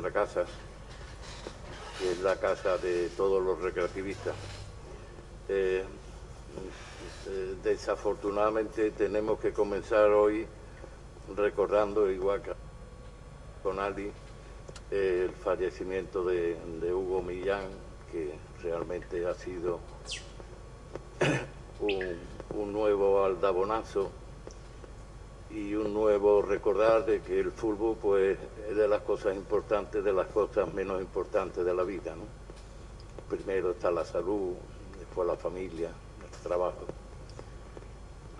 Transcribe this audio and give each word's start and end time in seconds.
Nuestra 0.00 0.12
casa, 0.12 0.44
que 1.98 2.12
es 2.12 2.20
la 2.20 2.36
casa 2.36 2.78
de 2.78 3.08
todos 3.16 3.42
los 3.42 3.60
recreativistas. 3.60 4.34
Eh, 5.48 5.84
eh, 7.26 7.54
desafortunadamente 7.64 8.92
tenemos 8.92 9.40
que 9.40 9.52
comenzar 9.52 10.10
hoy 10.10 10.46
recordando, 11.36 12.08
igual 12.10 12.42
que 12.42 12.52
con 13.62 13.80
Ali, 13.80 14.12
el 14.92 15.32
fallecimiento 15.32 16.24
de, 16.24 16.56
de 16.80 16.94
Hugo 16.94 17.20
Millán, 17.20 17.66
que 18.12 18.34
realmente 18.62 19.26
ha 19.26 19.34
sido 19.34 19.80
un, 21.80 22.16
un 22.54 22.72
nuevo 22.72 23.24
aldabonazo 23.24 24.12
y 25.50 25.74
un 25.74 25.94
nuevo 25.94 26.42
recordar 26.42 27.06
de 27.06 27.20
que 27.20 27.40
el 27.40 27.52
fútbol 27.52 27.96
pues 28.00 28.38
es 28.68 28.76
de 28.76 28.88
las 28.88 29.02
cosas 29.02 29.34
importantes, 29.34 30.04
de 30.04 30.12
las 30.12 30.26
cosas 30.28 30.72
menos 30.72 31.00
importantes 31.00 31.64
de 31.64 31.74
la 31.74 31.84
vida, 31.84 32.14
¿no? 32.14 32.24
Primero 33.28 33.72
está 33.72 33.90
la 33.90 34.04
salud, 34.04 34.54
después 34.98 35.26
la 35.26 35.36
familia, 35.36 35.88
el 35.88 36.42
trabajo. 36.42 36.86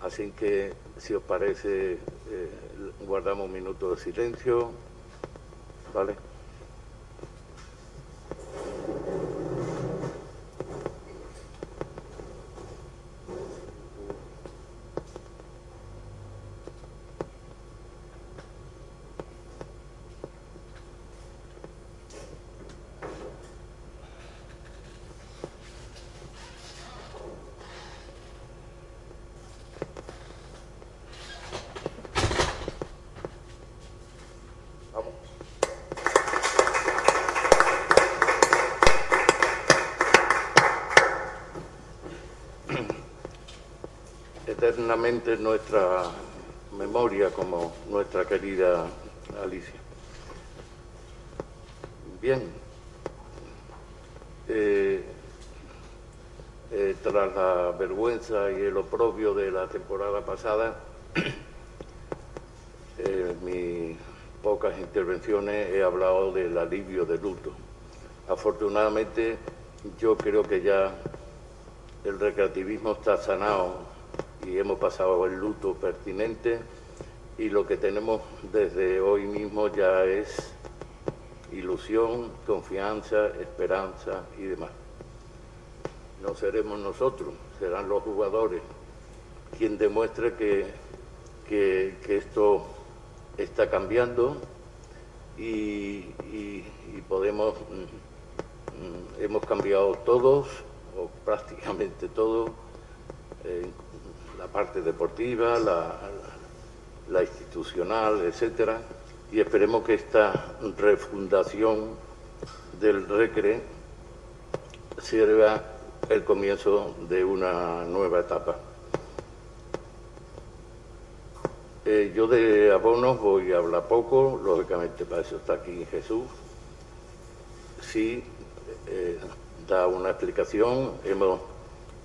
Así 0.01 0.31
que, 0.31 0.73
si 0.97 1.13
os 1.13 1.23
parece, 1.23 1.93
eh, 1.93 2.49
guardamos 3.05 3.47
un 3.47 3.51
minuto 3.53 3.91
de 3.91 3.97
silencio, 3.97 4.71
¿vale? 5.93 6.15
Vamos. 34.93 35.13
Nuestra 44.99 46.03
memoria 46.77 47.29
como 47.29 47.73
nuestra 47.89 48.25
querida 48.25 48.85
Alicia. 49.41 49.79
Bien. 52.21 52.43
Eh, 54.49 55.01
eh, 56.71 56.95
tras 57.01 57.33
la 57.33 57.71
vergüenza 57.79 58.51
y 58.51 58.55
el 58.55 58.75
oprobio 58.75 59.33
de 59.33 59.49
la 59.51 59.67
temporada 59.67 60.19
pasada, 60.19 60.77
eh, 62.97 63.35
mis 63.41 63.97
pocas 64.43 64.77
intervenciones 64.77 65.69
he 65.69 65.81
hablado 65.81 66.33
del 66.33 66.57
alivio 66.57 67.05
de 67.05 67.17
luto. 67.17 67.53
Afortunadamente, 68.27 69.37
yo 69.97 70.17
creo 70.17 70.43
que 70.43 70.61
ya 70.61 70.93
el 72.03 72.19
recreativismo 72.19 72.91
está 72.91 73.15
sanado 73.15 73.97
y 74.45 74.57
hemos 74.57 74.79
pasado 74.79 75.25
el 75.25 75.35
luto 75.35 75.73
pertinente 75.73 76.59
y 77.37 77.49
lo 77.49 77.65
que 77.65 77.77
tenemos 77.77 78.21
desde 78.51 78.99
hoy 78.99 79.23
mismo 79.23 79.67
ya 79.69 80.03
es 80.03 80.53
ilusión, 81.51 82.31
confianza, 82.45 83.27
esperanza 83.39 84.25
y 84.37 84.43
demás. 84.43 84.71
No 86.21 86.35
seremos 86.35 86.79
nosotros, 86.79 87.33
serán 87.59 87.87
los 87.87 88.03
jugadores 88.03 88.61
quien 89.57 89.77
demuestre 89.77 90.35
que, 90.35 90.67
que, 91.47 92.17
esto 92.17 92.63
está 93.37 93.69
cambiando 93.69 94.37
y, 95.37 96.03
podemos, 97.07 97.55
mm, 97.55 99.21
mm, 99.21 99.23
hemos 99.23 99.45
cambiado 99.45 99.95
todos, 100.05 100.47
o 100.95 101.09
prácticamente 101.25 102.07
todos, 102.09 102.51
la 104.39 104.47
parte 104.47 104.81
deportiva, 104.81 105.59
la, 105.59 107.21
institucional, 107.21 108.21
etcétera, 108.21 108.79
y 109.31 109.41
esperemos 109.41 109.83
que 109.83 109.95
esta 109.95 110.55
refundación 110.77 111.89
del 112.79 113.05
RECRE 113.07 113.61
sirva 115.01 115.61
el 116.07 116.23
comienzo 116.23 116.95
de 117.09 117.25
una 117.25 117.83
nueva 117.83 118.21
etapa. 118.21 118.55
Eh, 121.83 122.13
yo 122.15 122.27
de 122.27 122.71
abonos 122.71 123.19
voy 123.19 123.51
a 123.51 123.57
hablar 123.57 123.87
poco, 123.87 124.39
lógicamente 124.41 125.03
para 125.03 125.21
eso 125.21 125.35
está 125.35 125.53
aquí 125.53 125.85
Jesús. 125.91 126.23
Sí, 127.81 128.23
eh, 128.87 129.19
da 129.67 129.87
una 129.87 130.11
explicación, 130.11 130.93
hemos 131.03 131.41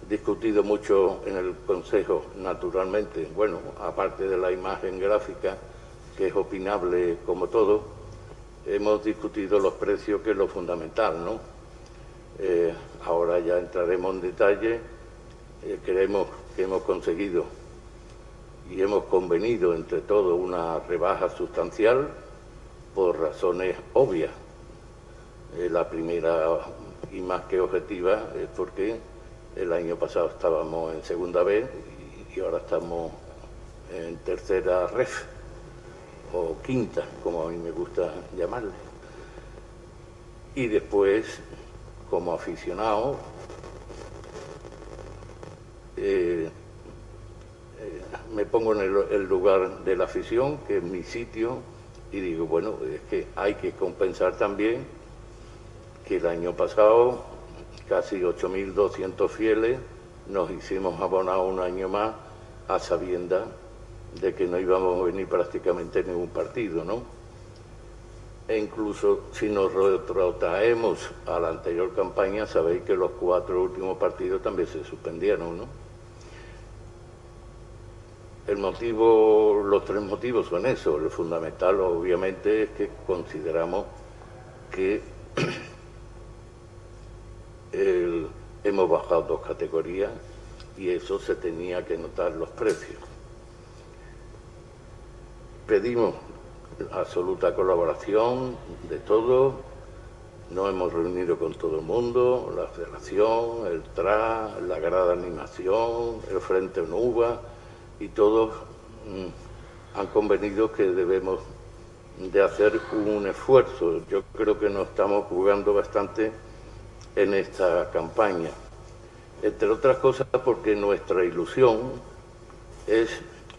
discutido 0.09 0.63
mucho 0.63 1.21
en 1.27 1.37
el 1.37 1.55
Consejo, 1.67 2.27
naturalmente, 2.37 3.29
bueno, 3.35 3.59
aparte 3.81 4.29
de 4.29 4.37
la 4.37 4.51
imagen 4.51 4.99
gráfica, 4.99 5.57
que 6.17 6.29
es 6.29 6.37
opinable 6.37 7.19
como 7.27 7.49
todo, 7.49 7.83
hemos 8.67 9.05
discutido 9.05 9.59
los 9.59 9.75
precios, 9.75 10.21
que 10.23 10.31
es 10.31 10.37
lo 10.37 10.49
fundamental, 10.49 11.25
¿no? 11.25 11.41
Eh, 12.39 12.75
ahora 13.05 13.39
ya 13.41 13.59
entraremos 13.59 14.15
en 14.15 14.21
detalle, 14.21 14.95
Eh, 15.67 15.79
creemos 15.83 16.29
que 16.55 16.65
hemos 16.65 16.83
conseguido 16.83 17.47
y 18.69 18.83
hemos 18.83 19.05
convenido 19.05 19.75
entre 19.75 20.03
todos 20.03 20.39
una 20.39 20.79
rebaja 20.81 21.31
sustancial 21.31 22.09
por 22.95 23.19
razones 23.19 23.75
obvias. 23.95 24.31
Eh, 25.57 25.71
la 25.71 25.89
primera 25.89 26.61
y 27.11 27.23
más 27.23 27.47
que 27.47 27.61
objetiva 27.61 28.29
es 28.37 28.47
porque 28.55 29.01
el 29.57 29.73
año 29.73 29.97
pasado 29.97 30.29
estábamos 30.29 30.95
en 30.95 31.03
segunda 31.05 31.43
B 31.43 31.67
y, 32.35 32.41
ahora 32.41 32.59
estamos 32.59 33.13
en 33.93 34.17
tercera 34.19 34.87
ref 34.89 35.25
o 36.33 36.57
quinta, 36.63 37.05
como 37.23 37.47
a 37.47 37.51
mí 37.51 37.57
me 37.57 37.71
gusta 37.71 38.13
llamarle. 38.37 38.73
Y 40.57 40.67
después, 40.67 41.39
como 42.11 42.33
aficionado, 42.33 43.17
eh, 45.97 46.51
me 48.35 48.45
pongo 48.47 48.75
en 48.75 48.81
el, 48.81 48.97
el 49.13 49.23
lugar 49.29 49.85
de 49.85 49.97
la 49.97 50.05
afición, 50.05 50.59
que 50.67 50.79
es 50.79 50.83
mi 50.83 51.05
sitio, 51.05 51.59
y 52.11 52.19
digo, 52.19 52.47
bueno, 52.47 52.79
es 52.93 53.01
que 53.09 53.29
hay 53.37 53.55
que 53.55 53.73
compensar 53.73 54.37
también 54.37 54.85
que 56.05 56.17
el 56.17 56.27
año 56.27 56.53
pasado 56.55 57.34
casi 57.89 58.21
8.200 58.21 59.29
fieles 59.29 59.79
nos 60.29 60.51
hicimos 60.51 61.01
abonar 61.01 61.39
un 61.39 61.61
año 61.61 61.89
más 61.89 62.15
a 62.69 62.79
sabienda 62.79 63.47
de 64.21 64.35
que 64.35 64.47
no 64.47 64.59
íbamos 64.59 65.01
a 65.01 65.05
venir 65.05 65.27
prácticamente 65.27 66.03
ningún 66.03 66.29
partido, 66.29 66.85
¿no? 66.85 67.03
E 68.47 68.59
incluso 68.59 69.23
si 69.33 69.49
nos 69.49 69.73
retrotraemos 69.73 71.11
a 71.27 71.41
la 71.41 71.49
anterior 71.49 71.95
campaña, 71.95 72.47
sabéis 72.47 72.83
que 72.83 72.95
los 72.95 73.13
cuatro 73.13 73.63
últimos 73.63 73.97
partidos 73.99 74.43
también 74.43 74.69
se 74.69 74.85
suspendieron, 74.85 75.57
¿no? 75.59 75.67
El 78.47 78.59
motivo, 78.59 79.63
los 79.65 79.85
tres 79.87 80.03
motivos 80.03 80.49
son 80.49 80.67
eso. 80.67 80.99
El 80.99 81.09
fundamental, 81.09 81.81
obviamente, 81.81 82.65
es 82.65 82.71
que 82.71 82.91
consideramos 83.07 83.87
que 84.71 85.01
hemos 88.65 88.89
bajado 88.89 89.23
dos 89.23 89.41
categorías 89.41 90.11
y 90.77 90.91
eso 90.91 91.19
se 91.19 91.35
tenía 91.35 91.85
que 91.85 91.97
notar 91.97 92.33
los 92.33 92.49
precios. 92.51 92.99
pedimos 95.67 96.15
absoluta 96.93 97.55
colaboración 97.55 98.57
de 98.89 98.99
todos. 98.99 99.55
Nos 100.51 100.69
hemos 100.69 100.93
reunido 100.93 101.39
con 101.39 101.55
todo 101.55 101.79
el 101.79 101.85
mundo, 101.85 102.53
la 102.55 102.67
federación, 102.67 103.67
el 103.67 103.83
TRA, 103.83 104.61
la 104.61 104.79
grada 104.79 105.15
animación, 105.15 106.21
el 106.31 106.41
Frente 106.41 106.83
NUVA 106.83 107.41
y 107.99 108.09
todos 108.09 108.51
mm, 109.07 109.99
han 109.99 110.07
convenido 110.09 110.71
que 110.71 110.85
debemos 110.85 111.41
de 112.19 112.43
hacer 112.43 112.79
un 112.93 113.27
esfuerzo. 113.27 114.03
Yo 114.11 114.23
creo 114.37 114.59
que 114.59 114.69
nos 114.69 114.89
estamos 114.89 115.27
jugando 115.29 115.73
bastante 115.73 116.31
en 117.17 117.35
esta 117.35 117.91
campaña. 117.91 118.51
Entre 119.43 119.69
otras 119.69 119.99
cosas 119.99 120.27
porque 120.45 120.75
nuestra 120.75 121.25
ilusión 121.25 121.93
es 122.87 123.11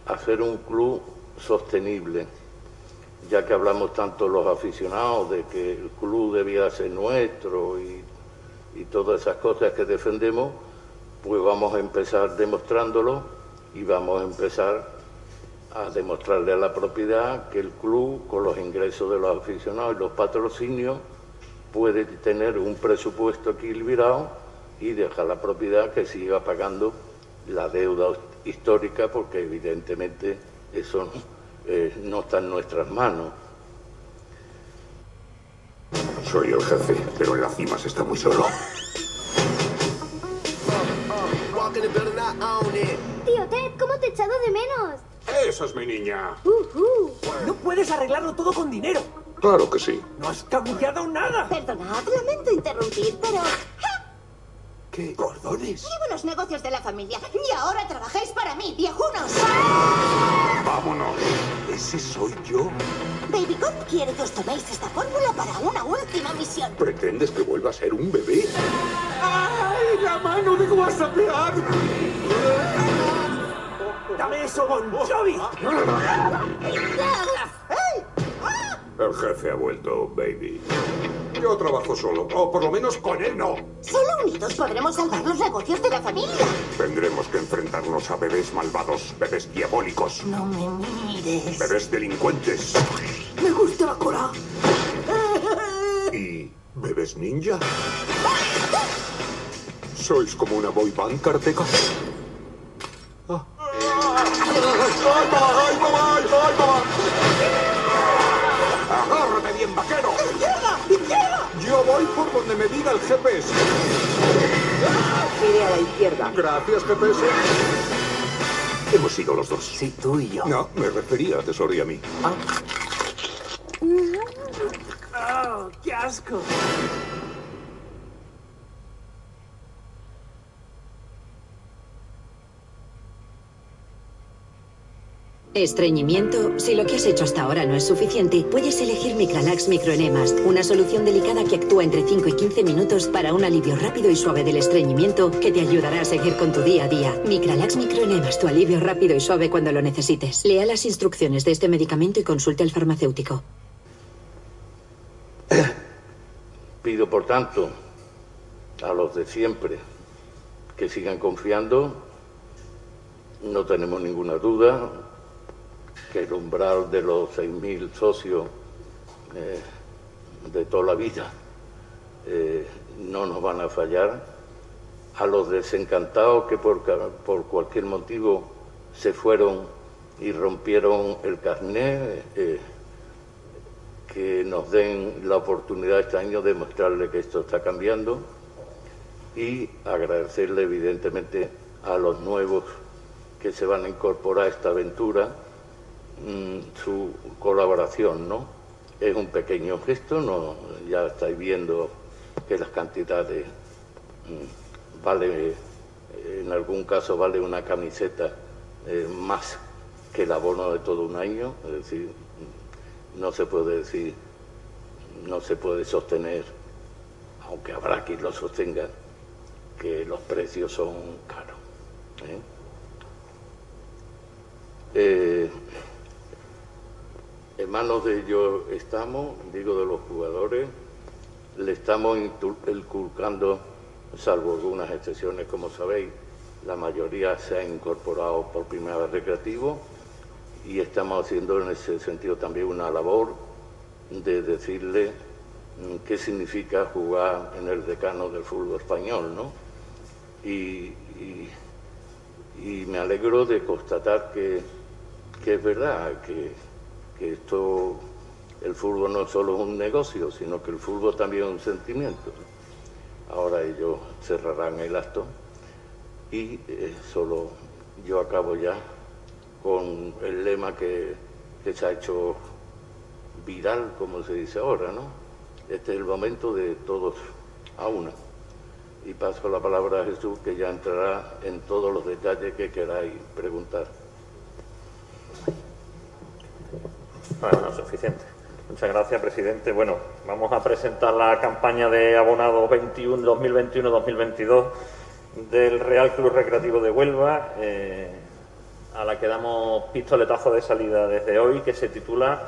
hacer 0.06 0.42
un 0.42 0.58
club 0.58 1.02
sostenible, 1.38 2.28
ya 3.30 3.46
que 3.46 3.54
hablamos 3.54 3.94
tanto 3.94 4.28
los 4.28 4.46
aficionados 4.48 5.30
de 5.30 5.44
que 5.44 5.74
el 5.74 5.90
club 6.00 6.36
debía 6.36 6.70
ser 6.70 6.92
nuestro 6.92 7.80
y, 7.80 8.04
y 8.76 8.86
todas 8.86 9.22
esas 9.22 9.38
cosas 9.38 9.74
que 9.74 9.86
defendemos, 9.86 10.52
pues 11.24 11.42
vamos 11.42 11.74
a 11.74 11.80
empezar 11.80 12.36
demostrándolo 12.38 13.24
y 13.74 13.84
vamos 13.84 14.22
a 14.22 14.26
empezar 14.26 14.96
a 15.74 15.90
demostrarle 15.90 16.54
a 16.54 16.58
la 16.58 16.74
propiedad 16.74 17.50
que 17.50 17.60
el 17.60 17.70
club, 17.70 18.28
con 18.28 18.44
los 18.44 18.58
ingresos 18.58 19.12
de 19.12 19.20
los 19.20 19.38
aficionados 19.38 19.96
y 19.96 20.00
los 20.00 20.12
patrocinios, 20.14 20.98
puede 21.76 22.06
tener 22.06 22.58
un 22.58 22.76
presupuesto 22.76 23.50
equilibrado 23.50 24.30
y 24.80 24.94
dejar 24.94 25.26
la 25.26 25.42
propiedad 25.42 25.92
que 25.94 26.06
siga 26.06 26.42
pagando 26.42 26.94
la 27.50 27.68
deuda 27.68 28.18
histórica, 28.46 29.12
porque 29.12 29.44
evidentemente 29.44 30.38
eso 30.74 31.12
eh, 31.68 31.94
no 32.02 32.22
está 32.22 32.38
en 32.38 32.50
nuestras 32.50 32.90
manos. 32.90 33.34
Soy 36.24 36.54
el 36.54 36.64
jefe, 36.64 36.96
pero 37.18 37.36
en 37.36 37.42
la 37.42 37.50
cima 37.50 37.78
se 37.78 37.90
está 37.90 38.06
muy 38.06 38.18
solo. 38.18 38.46
Tío 43.26 43.48
Ted, 43.50 43.72
¿cómo 43.78 44.00
te 44.00 44.06
he 44.06 44.10
echado 44.12 44.32
de 44.46 44.52
menos? 44.52 45.02
Esa 45.46 45.66
es 45.66 45.76
mi 45.76 45.86
niña. 45.86 46.38
Uh, 46.46 47.10
No 47.46 47.54
puedes 47.56 47.92
arreglarlo 47.92 48.34
todo 48.34 48.54
con 48.54 48.72
dinero. 48.72 49.25
Claro 49.46 49.70
que 49.70 49.78
sí. 49.78 50.02
No 50.18 50.30
has 50.30 50.44
cambiado 50.46 51.06
nada. 51.06 51.48
Perdonad, 51.48 52.04
lamento 52.04 52.52
interrumpir, 52.52 53.16
pero... 53.22 53.44
¿Qué? 54.90 55.14
¿Cordones? 55.14 55.84
Llevo 55.84 56.06
los 56.10 56.26
negocios 56.26 56.64
de 56.64 56.72
la 56.72 56.82
familia 56.82 57.20
y 57.32 57.52
ahora 57.56 57.88
trabajáis 57.88 58.30
para 58.32 58.56
mí, 58.56 58.74
viejunos. 58.76 59.32
Vámonos. 60.66 61.16
¿Ese 61.72 62.00
soy 62.00 62.34
yo? 62.44 62.72
Baby 63.32 63.54
Cop 63.62 63.72
quiere 63.88 64.14
que 64.14 64.24
os 64.24 64.32
toméis 64.32 64.64
esta 64.72 64.90
fórmula 64.90 65.32
para 65.38 65.60
una 65.60 65.84
última 65.84 66.34
misión. 66.34 66.74
¿Pretendes 66.80 67.30
que 67.30 67.44
vuelva 67.44 67.70
a 67.70 67.74
ser 67.74 67.94
un 67.94 68.12
bebé? 68.12 68.48
¡Ay, 69.22 70.02
la 70.02 70.18
mano 70.18 70.56
de 70.56 70.66
Guasapear! 70.66 71.54
¡Dame 74.18 74.44
eso, 74.44 74.68
Bon 74.68 74.90
Jovi! 74.92 75.40
El 78.98 79.14
jefe 79.14 79.52
ha 79.52 79.56
vuelto, 79.56 80.08
baby. 80.16 80.62
Yo 81.42 81.58
trabajo 81.58 81.96
solo, 81.96 82.28
o 82.34 82.50
por 82.50 82.64
lo 82.64 82.72
menos 82.72 82.98
con 82.98 83.22
él 83.24 83.38
no. 83.38 83.56
Solo 83.82 84.08
unidos 84.26 84.54
podremos 84.54 84.96
salvar 84.96 85.22
los 85.26 85.38
negocios 85.38 85.82
de 85.82 85.90
la 85.90 86.02
familia. 86.02 86.46
Tendremos 86.78 87.28
que 87.28 87.40
enfrentarnos 87.40 88.10
a 88.10 88.16
bebés 88.16 88.54
malvados, 88.54 89.14
bebés 89.20 89.52
diabólicos, 89.54 90.24
No 90.26 90.46
me 90.46 90.70
mires. 90.70 91.60
bebés 91.60 91.92
delincuentes 91.92 92.74
Me 93.44 93.52
gusta 93.52 93.86
la 93.88 93.96
cola. 93.96 94.32
y 96.14 96.50
bebés 96.76 97.18
ninja. 97.18 97.60
¿Sois 99.98 100.36
como 100.36 100.56
una 100.56 100.70
boy 100.70 100.92
band 100.92 101.20
karteca? 101.22 101.64
Ah. 103.28 103.44
¡Ay, 103.58 105.28
mamá! 105.32 105.68
¡Ay, 105.68 105.78
mamá! 105.82 106.18
¡Ay, 106.18 106.54
mamá! 106.58 106.75
Voy 111.96 112.06
por 112.08 112.34
donde 112.34 112.56
me 112.56 112.68
diga 112.68 112.92
el 112.92 113.00
GPS. 113.00 113.54
Mire 115.42 115.64
a 115.64 115.70
la 115.70 115.78
izquierda. 115.78 116.32
Gracias, 116.36 116.84
GPS. 116.84 117.20
Hemos 118.94 119.12
sido 119.12 119.34
los 119.34 119.50
dos. 119.50 119.64
Sí, 119.64 119.94
tú 120.02 120.20
y 120.20 120.30
yo. 120.30 120.46
No, 120.46 120.70
me 120.76 120.90
refería 120.90 121.40
a 121.40 121.42
Tesoro 121.42 121.74
y 121.74 121.80
a 121.80 121.86
mí. 121.86 122.00
¡Oh, 125.18 125.70
qué 125.84 125.94
asco! 125.94 126.42
Estreñimiento. 135.56 136.60
Si 136.60 136.76
lo 136.76 136.86
que 136.86 136.98
has 136.98 137.06
hecho 137.06 137.24
hasta 137.24 137.44
ahora 137.44 137.66
no 137.66 137.76
es 137.76 137.88
suficiente, 137.88 138.44
puedes 138.44 138.82
elegir 138.82 139.16
Micralax 139.16 139.70
Microenemas, 139.70 140.36
una 140.46 140.64
solución 140.64 141.06
delicada 141.06 141.46
que 141.46 141.56
actúa 141.56 141.82
entre 141.86 142.06
5 142.06 142.28
y 142.28 142.34
15 142.34 142.64
minutos 142.64 143.08
para 143.08 143.34
un 143.34 143.42
alivio 143.46 143.78
rápido 143.78 144.10
y 144.10 144.18
suave 144.18 144.44
del 144.44 144.58
estreñimiento 144.58 145.32
que 145.40 145.54
te 145.54 145.62
ayudará 145.62 146.02
a 146.02 146.06
seguir 146.06 146.36
con 146.36 146.52
tu 146.52 146.62
día 146.62 146.84
a 146.84 146.88
día. 146.90 147.22
Micralax 147.26 147.78
Microenemas, 147.78 148.38
tu 148.38 148.50
alivio 148.50 148.82
rápido 148.82 149.16
y 149.16 149.22
suave 149.22 149.50
cuando 149.50 149.72
lo 149.72 149.82
necesites. 149.82 150.44
Lea 150.44 150.66
las 150.66 150.86
instrucciones 150.86 151.46
de 151.46 151.52
este 151.52 151.70
medicamento 151.70 152.20
y 152.20 152.24
consulte 152.24 152.64
al 152.64 152.72
farmacéutico. 152.72 153.42
Pido, 156.84 157.10
por 157.10 157.26
tanto, 157.26 157.70
a 158.84 158.92
los 158.92 159.16
de 159.16 159.26
siempre 159.26 159.80
que 160.76 160.90
sigan 160.90 161.18
confiando. 161.18 161.96
No 163.42 163.66
tenemos 163.66 164.02
ninguna 164.02 164.34
duda 164.34 165.05
que 166.16 166.24
el 166.24 166.32
umbral 166.32 166.90
de 166.90 167.02
los 167.02 167.30
6.000 167.38 167.92
socios 167.92 168.46
eh, 169.36 169.60
de 170.50 170.64
toda 170.64 170.84
la 170.84 170.96
vida 170.96 171.30
eh, 172.26 172.66
no 173.00 173.26
nos 173.26 173.42
van 173.42 173.60
a 173.60 173.68
fallar. 173.68 174.24
A 175.18 175.26
los 175.26 175.50
desencantados 175.50 176.46
que 176.46 176.58
por, 176.58 176.84
por 177.26 177.44
cualquier 177.48 177.84
motivo 177.84 178.46
se 178.96 179.12
fueron 179.12 179.66
y 180.22 180.32
rompieron 180.32 181.18
el 181.24 181.38
carnet, 181.42 182.24
eh, 182.38 182.62
que 184.08 184.46
nos 184.46 184.72
den 184.72 185.28
la 185.28 185.36
oportunidad 185.36 186.00
este 186.00 186.18
año 186.18 186.42
de 186.42 186.54
mostrarle 186.54 187.10
que 187.10 187.20
esto 187.20 187.42
está 187.42 187.62
cambiando 187.62 188.20
y 189.36 189.70
agradecerle 189.84 190.62
evidentemente 190.62 191.50
a 191.84 191.98
los 191.98 192.22
nuevos 192.22 192.64
que 193.42 193.52
se 193.52 193.66
van 193.66 193.84
a 193.84 193.90
incorporar 193.90 194.46
a 194.46 194.48
esta 194.48 194.70
aventura 194.70 195.44
mm, 196.24 196.60
su 196.84 197.12
colaboración, 197.40 198.28
¿no? 198.30 198.48
Es 199.00 199.16
un 199.16 199.28
pequeño 199.28 199.80
gesto, 199.80 200.22
no, 200.22 200.56
ya 200.88 201.08
estáis 201.08 201.38
viendo 201.38 201.90
que 202.48 202.58
las 202.58 202.70
cantidades 202.70 203.46
mm, 204.28 205.04
vale, 205.04 205.54
en 206.26 206.52
algún 206.52 206.84
caso 206.84 207.18
vale 207.18 207.40
una 207.40 207.64
camiseta 207.64 208.34
eh, 208.88 209.08
más 209.10 209.58
que 210.14 210.24
el 210.24 210.32
abono 210.32 210.72
de 210.72 210.80
todo 210.80 211.04
un 211.04 211.16
año, 211.16 211.56
es 211.66 211.72
decir, 211.72 212.12
no 213.18 213.32
se 213.32 213.46
puede 213.46 213.78
decir, 213.78 214.14
no 215.26 215.42
se 215.42 215.56
puede 215.56 215.84
sostener, 215.84 216.46
aunque 217.48 217.74
habrá 217.74 218.04
quien 218.04 218.22
lo 218.22 218.32
sostenga, 218.32 218.88
que 219.80 220.06
los 220.06 220.20
precios 220.22 220.72
son 220.72 220.94
caros. 221.28 221.58
¿eh? 222.28 222.40
Eh, 224.94 225.50
en 227.58 227.70
manos 227.70 228.04
de 228.04 228.20
ellos 228.20 228.64
estamos, 228.72 229.36
digo 229.54 229.80
de 229.80 229.86
los 229.86 230.02
jugadores, 230.02 230.68
le 231.58 231.72
estamos 231.72 232.18
inculcando, 232.18 233.60
salvo 234.18 234.56
algunas 234.56 234.92
excepciones, 234.92 235.48
como 235.48 235.70
sabéis, 235.70 236.10
la 236.66 236.76
mayoría 236.76 237.38
se 237.38 237.58
ha 237.58 237.64
incorporado 237.64 238.52
por 238.52 238.66
primera 238.66 238.98
vez 238.98 239.12
recreativo 239.12 239.80
y 240.68 240.80
estamos 240.80 241.26
haciendo 241.26 241.62
en 241.62 241.72
ese 241.72 242.00
sentido 242.00 242.36
también 242.36 242.66
una 242.66 242.90
labor 242.90 243.34
de 244.10 244.42
decirle 244.42 245.12
mm, 245.12 246.06
qué 246.06 246.18
significa 246.18 246.90
jugar 246.94 247.54
en 247.58 247.68
el 247.70 247.86
decano 247.86 248.30
del 248.30 248.44
fútbol 248.44 248.80
español, 248.80 249.34
¿no? 249.36 249.52
Y 250.44 250.94
me 252.88 252.98
alegro 253.00 253.46
de 253.46 253.64
constatar 253.64 254.32
que, 254.34 254.62
que 255.44 255.56
es 255.56 255.64
verdad, 255.64 256.22
que, 256.22 256.52
que 257.18 257.34
esto, 257.34 257.96
el 258.62 258.76
fútbol 258.76 259.14
no 259.14 259.28
solo 259.28 259.56
es 259.56 259.62
un 259.62 259.78
negocio, 259.78 260.32
sino 260.32 260.62
que 260.62 260.72
el 260.72 260.80
fútbol 260.80 261.16
también 261.16 261.44
es 261.44 261.50
un 261.50 261.60
sentimiento. 261.60 262.32
Ahora 263.32 263.64
ellos 263.64 263.98
cerrarán 264.22 264.80
el 264.80 264.96
acto 264.96 265.26
y 266.32 266.60
eh, 266.68 266.96
solo 267.12 267.50
yo 268.06 268.20
acabo 268.20 268.56
ya 268.56 268.78
con 269.64 270.14
el 270.22 270.44
lema 270.44 270.76
que, 270.76 271.16
que 271.64 271.74
se 271.74 271.86
ha 271.86 271.92
hecho 271.92 272.36
viral, 273.46 273.94
como 273.98 274.24
se 274.24 274.34
dice 274.34 274.60
ahora, 274.60 274.92
¿no? 274.92 275.04
Este 275.70 275.94
es 275.94 275.98
el 275.98 276.06
momento 276.06 276.54
de 276.54 276.76
todos 276.76 277.16
a 277.78 277.88
una. 277.88 278.12
Y 279.06 279.14
paso 279.14 279.50
la 279.50 279.60
palabra 279.60 280.02
a 280.02 280.06
Jesús, 280.06 280.40
que 280.40 280.56
ya 280.56 280.70
entrará 280.70 281.40
en 281.44 281.62
todos 281.62 281.94
los 281.94 282.06
detalles 282.06 282.54
que 282.56 282.72
queráis 282.72 283.14
preguntar. 283.36 283.88
Bueno, 287.42 287.72
suficiente. 287.74 288.24
Muchas 288.70 288.90
gracias, 288.90 289.22
presidente. 289.22 289.72
Bueno, 289.72 289.98
vamos 290.26 290.52
a 290.54 290.64
presentar 290.64 291.14
la 291.14 291.40
campaña 291.40 291.90
de 291.90 292.18
abonados 292.18 292.70
2021-2022 292.72 294.66
del 295.52 295.80
Real 295.82 296.14
Club 296.16 296.34
Recreativo 296.34 296.80
de 296.80 296.92
Huelva, 296.92 297.54
eh, 297.58 298.10
a 298.96 299.04
la 299.04 299.20
que 299.20 299.28
damos 299.28 299.84
pistoletazo 299.92 300.52
de 300.52 300.62
salida 300.62 301.08
desde 301.08 301.38
hoy, 301.38 301.60
que 301.60 301.74
se 301.74 301.90
titula 301.90 302.44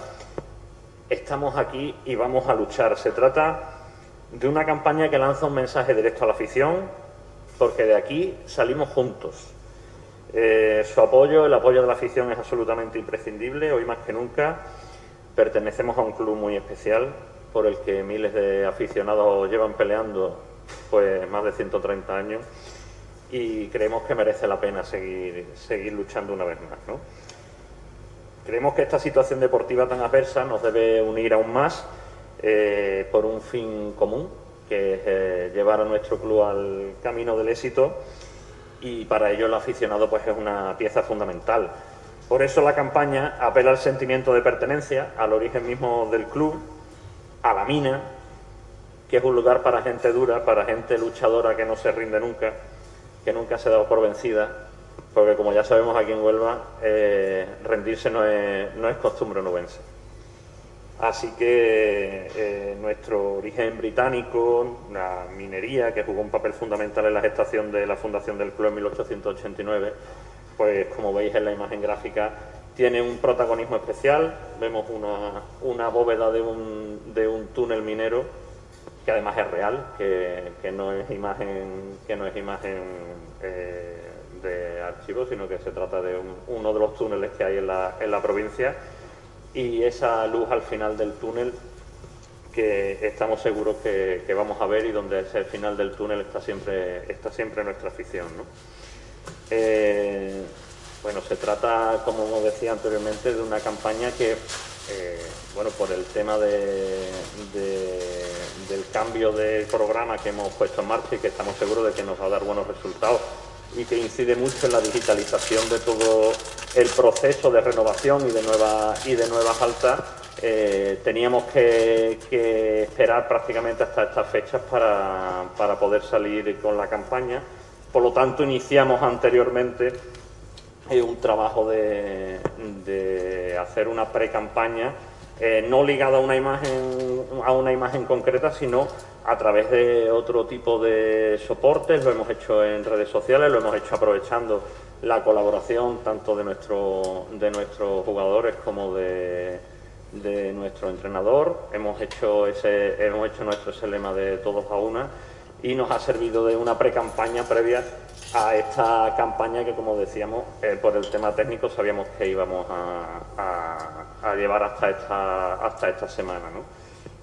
Estamos 1.10 1.58
aquí 1.58 1.94
y 2.06 2.16
vamos 2.16 2.48
a 2.48 2.56
luchar. 2.56 2.98
Se 2.98 3.12
trata 3.12 3.60
de 4.32 4.48
una 4.48 4.66
campaña 4.66 5.10
que 5.10 5.18
lanza 5.18 5.46
un 5.46 5.54
mensaje 5.54 5.94
directo 5.94 6.24
a 6.24 6.28
la 6.28 6.34
afición, 6.34 6.90
porque 7.58 7.84
de 7.84 7.96
aquí 7.96 8.38
salimos 8.46 8.90
juntos. 8.90 9.54
Eh, 10.34 10.86
su 10.86 11.00
apoyo, 11.00 11.46
el 11.46 11.54
apoyo 11.54 11.82
de 11.82 11.88
la 11.88 11.94
afición 11.94 12.32
es 12.32 12.38
absolutamente 12.38 13.00
imprescindible, 13.00 13.72
hoy 13.72 13.86
más 13.86 14.00
que 14.00 14.14
nunca. 14.14 14.60
Pertenecemos 15.36 15.98
a 15.98 16.02
un 16.02 16.12
club 16.12 16.36
muy 16.36 16.56
especial 16.56 17.14
por 17.54 17.66
el 17.66 17.78
que 17.80 18.04
miles 18.04 18.34
de 18.34 18.66
aficionados 18.66 19.50
llevan 19.50 19.74
peleando 19.74 20.40
pues 20.90 21.30
más 21.30 21.44
de 21.46 21.54
130 21.54 22.18
años 22.18 22.42
y 23.32 23.68
creemos 23.68 24.04
que 24.04 24.16
merece 24.16 24.48
la 24.48 24.60
pena 24.60 24.84
seguir, 24.84 25.46
luchando 25.94 26.34
una 26.34 26.44
vez 26.44 26.60
más. 26.62 27.00
Creemos 28.46 28.74
que 28.74 28.82
esta 28.82 29.00
situación 29.00 29.40
deportiva 29.40 29.88
tan 29.88 30.02
adversa 30.02 30.44
nos 30.44 30.62
debe 30.62 31.02
unir 31.02 31.34
aún 31.34 31.52
más 31.52 31.86
eh, 32.42 33.08
por 33.12 33.26
un 33.26 33.42
fin 33.42 33.94
común, 33.94 34.30
que 34.68 34.94
es 34.94 35.02
eh, 35.06 35.52
llevar 35.54 35.82
a 35.82 35.86
nuestro 35.86 36.18
club 36.18 36.44
al 36.44 36.94
camino 37.02 37.38
del 37.38 37.50
éxito 37.50 37.94
y 38.82 39.06
para 39.06 39.32
ello 39.32 39.46
el 39.46 39.54
aficionado 39.54 40.10
pues, 40.10 40.26
es 40.28 40.38
una 40.38 40.78
pieza 40.78 41.04
fundamental. 41.04 41.70
Por 42.28 42.42
eso 42.42 42.62
la 42.62 42.76
campaña 42.76 43.38
apela 43.40 43.72
al 43.72 43.78
sentimiento 43.78 44.34
de 44.34 44.42
pertenencia, 44.42 45.14
al 45.18 45.34
origen 45.34 45.66
mismo 45.66 46.10
del 46.12 46.26
club, 46.26 46.60
a 47.42 47.54
la 47.54 47.66
mina, 47.66 48.02
que 49.10 49.18
es 49.18 49.24
un 49.24 49.36
lugar 49.36 49.64
para 49.64 49.82
gente 49.82 50.12
dura, 50.12 50.44
para 50.44 50.66
gente 50.66 50.98
luchadora 50.98 51.56
que 51.56 51.66
no 51.66 51.76
se 51.78 51.92
rinde 51.92 52.20
nunca, 52.20 52.54
que 53.24 53.32
nunca 53.32 53.58
se 53.58 53.70
dado 53.70 53.88
por 53.88 54.02
vencida, 54.02 54.50
porque 55.14 55.36
como 55.36 55.54
ya 55.54 55.64
sabemos 55.64 55.96
aquí 55.96 56.12
en 56.12 56.22
Huelva, 56.22 56.64
eh, 56.82 57.48
rendirse 57.64 58.10
no 58.10 58.26
es, 58.26 58.76
no 58.76 58.90
es 58.90 58.98
costumbre 58.98 59.42
nubense. 59.42 59.80
Así 61.00 61.32
que 61.38 62.28
eh, 62.36 62.76
nuestro 62.82 63.34
origen 63.34 63.78
británico, 63.78 64.88
la 64.92 65.28
minería, 65.36 65.94
que 65.94 66.04
jugó 66.04 66.22
un 66.22 66.32
papel 66.32 66.54
fundamental 66.54 67.06
en 67.06 67.14
la 67.14 67.22
gestación 67.22 67.72
de 67.72 67.86
la 67.86 67.96
fundación 67.96 68.38
del 68.40 68.52
club 68.52 68.70
en 68.70 68.76
1889, 68.76 69.94
pues 70.58 70.88
como 70.88 71.14
veis 71.14 71.36
en 71.36 71.46
la 71.46 71.52
imagen 71.52 71.84
gráfica, 71.84 72.32
tiene 72.76 73.00
un 73.00 73.18
protagonismo 73.18 73.76
especial. 73.76 74.36
Vemos 74.60 74.88
una, 74.90 75.88
bóveda 75.90 76.32
de 76.32 76.42
un, 76.42 77.48
túnel 77.54 77.84
minero 77.84 78.26
que 79.06 79.12
además 79.12 79.38
es 79.38 79.52
real, 79.52 79.94
que, 79.98 80.72
no 80.74 80.92
es 80.92 81.10
imagen, 81.12 81.98
que 82.08 82.16
no 82.16 82.26
es 82.26 82.36
imagen 82.36 82.82
eh, 83.42 84.02
de 84.42 84.82
archivo, 84.82 85.26
sino 85.28 85.48
que 85.48 85.60
se 85.60 85.72
trata 85.72 86.02
de 86.02 86.20
uno 86.48 86.74
de 86.74 86.80
los 86.80 86.96
túneles 86.96 87.32
que 87.38 87.44
hay 87.44 87.58
en 87.58 87.68
la 87.68 88.22
provincia 88.22 88.76
y 89.58 89.84
esa 89.84 90.28
luz 90.28 90.50
al 90.52 90.62
final 90.62 90.96
del 90.96 91.14
túnel 91.14 91.52
que 92.54 93.08
estamos 93.08 93.42
seguros 93.42 93.78
que, 93.82 94.34
vamos 94.36 94.62
a 94.62 94.68
ver 94.68 94.86
y 94.86 94.92
donde 94.92 95.22
ese 95.22 95.46
final 95.46 95.76
del 95.76 95.96
túnel 95.96 96.22
está 96.22 96.40
siempre, 96.40 97.12
está 97.12 97.32
siempre 97.32 97.64
nuestra 97.64 97.90
afición. 97.90 98.28
Eh, 99.50 100.44
bueno, 101.02 101.22
se 101.22 101.36
trata, 101.38 102.04
como 102.06 102.40
decía 102.42 102.74
anteriormente, 102.74 103.34
de 103.34 103.42
una 103.42 103.60
campaña 103.60 104.12
que, 104.12 104.34
eh, 104.92 105.22
bueno, 105.56 105.72
por 105.72 105.92
el 105.92 106.06
tema 106.06 106.38
de, 106.38 107.10
del 107.54 108.86
cambio 108.94 109.32
de 109.32 109.66
programa 109.72 110.20
que 110.20 110.30
hemos 110.30 110.54
puesto 110.54 110.82
en 110.82 110.88
marcha 110.88 111.16
y 111.16 111.18
que 111.18 111.30
estamos 111.30 111.56
seguros 111.58 111.84
de 111.86 111.94
que 111.94 112.04
nos 112.04 112.22
va 112.22 112.26
a 112.26 112.30
dar 112.30 112.44
buenos 112.44 112.68
resultados 112.68 113.22
y 113.76 113.86
que 113.86 113.98
incide 113.98 114.36
mucho 114.36 114.66
en 114.66 114.74
la 114.74 114.82
digitalización 114.82 115.68
de 115.70 115.80
todo 115.80 116.32
el 116.76 116.88
proceso 116.90 117.52
de 117.52 117.62
renovación 117.62 118.28
y 118.28 118.32
de, 118.32 118.42
nueva, 118.42 118.94
y 119.06 119.16
de 119.16 119.28
nuevas 119.28 119.62
altas, 119.62 120.00
eh, 120.42 121.00
teníamos 121.04 121.46
que, 121.46 122.20
esperar 122.84 123.28
prácticamente 123.28 123.84
hasta 123.84 124.04
estas 124.04 124.28
fechas 124.28 124.62
para, 124.70 125.76
poder 125.80 126.04
salir 126.04 126.60
con 126.60 126.78
la 126.78 126.88
campaña. 126.88 127.42
Por 127.92 128.04
lo 128.04 128.12
tanto, 128.12 128.44
iniciamos 128.44 129.02
anteriormente 129.02 129.94
eh, 130.90 131.02
un 131.02 131.18
trabajo 131.18 131.68
de, 131.70 132.40
de 132.86 133.58
hacer 133.58 133.88
una 133.88 134.12
pre-campaña 134.12 134.94
eh, 135.40 135.64
no 135.70 135.84
ligada 135.84 136.18
a 136.18 136.20
una 136.20 136.36
imagen 136.36 137.24
a 137.46 137.52
una 137.52 137.72
imagen 137.72 138.06
concreta, 138.06 138.52
sino 138.52 138.88
a 139.28 139.38
través 139.38 139.70
de 139.70 140.10
otro 140.10 140.46
tipo 140.46 140.80
de 140.80 141.40
soportes. 141.46 142.04
Lo 142.04 142.12
hemos 142.12 142.30
hecho 142.30 142.64
en 142.64 142.84
redes 142.84 143.10
sociales, 143.10 143.52
lo 143.52 143.60
hemos 143.60 143.76
hecho 143.76 143.96
aprovechando 143.96 144.64
la 145.02 145.24
colaboración 145.24 146.00
tanto 146.04 146.36
de 146.36 146.44
nuestro 146.44 147.28
de 147.34 147.52
nuestros 147.52 148.04
jugadores 148.04 148.56
como 148.64 148.96
de, 148.96 149.60
de 150.14 150.54
nuestro 150.54 150.90
entrenador. 150.90 151.68
Hemos 151.74 152.00
hecho 152.02 152.48
ese 152.48 153.06
hemos 153.06 153.28
hecho 153.28 153.44
nuestro 153.44 153.72
ese 153.72 153.86
lema 153.88 154.14
de 154.14 154.38
todos 154.38 154.66
a 154.72 154.76
una 154.76 155.10
y 155.62 155.76
nos 155.76 155.92
ha 155.92 156.00
servido 156.00 156.46
de 156.46 156.56
una 156.56 156.78
pre-campaña 156.78 157.44
previa 157.44 157.84
a 158.34 158.56
esta 158.56 159.14
campaña 159.18 159.66
que, 159.66 159.74
como 159.74 159.98
decíamos, 159.98 160.44
eh, 160.62 160.78
por 160.82 160.96
el 160.96 161.10
tema 161.10 161.34
técnico 161.34 161.70
sabíamos 161.70 162.08
que 162.18 162.28
íbamos 162.28 162.66
a, 162.70 164.36
llevar 164.36 164.62
hasta 164.64 164.90
esta, 164.90 165.54
hasta 165.56 165.90
esta 165.90 166.08
semana. 166.08 166.44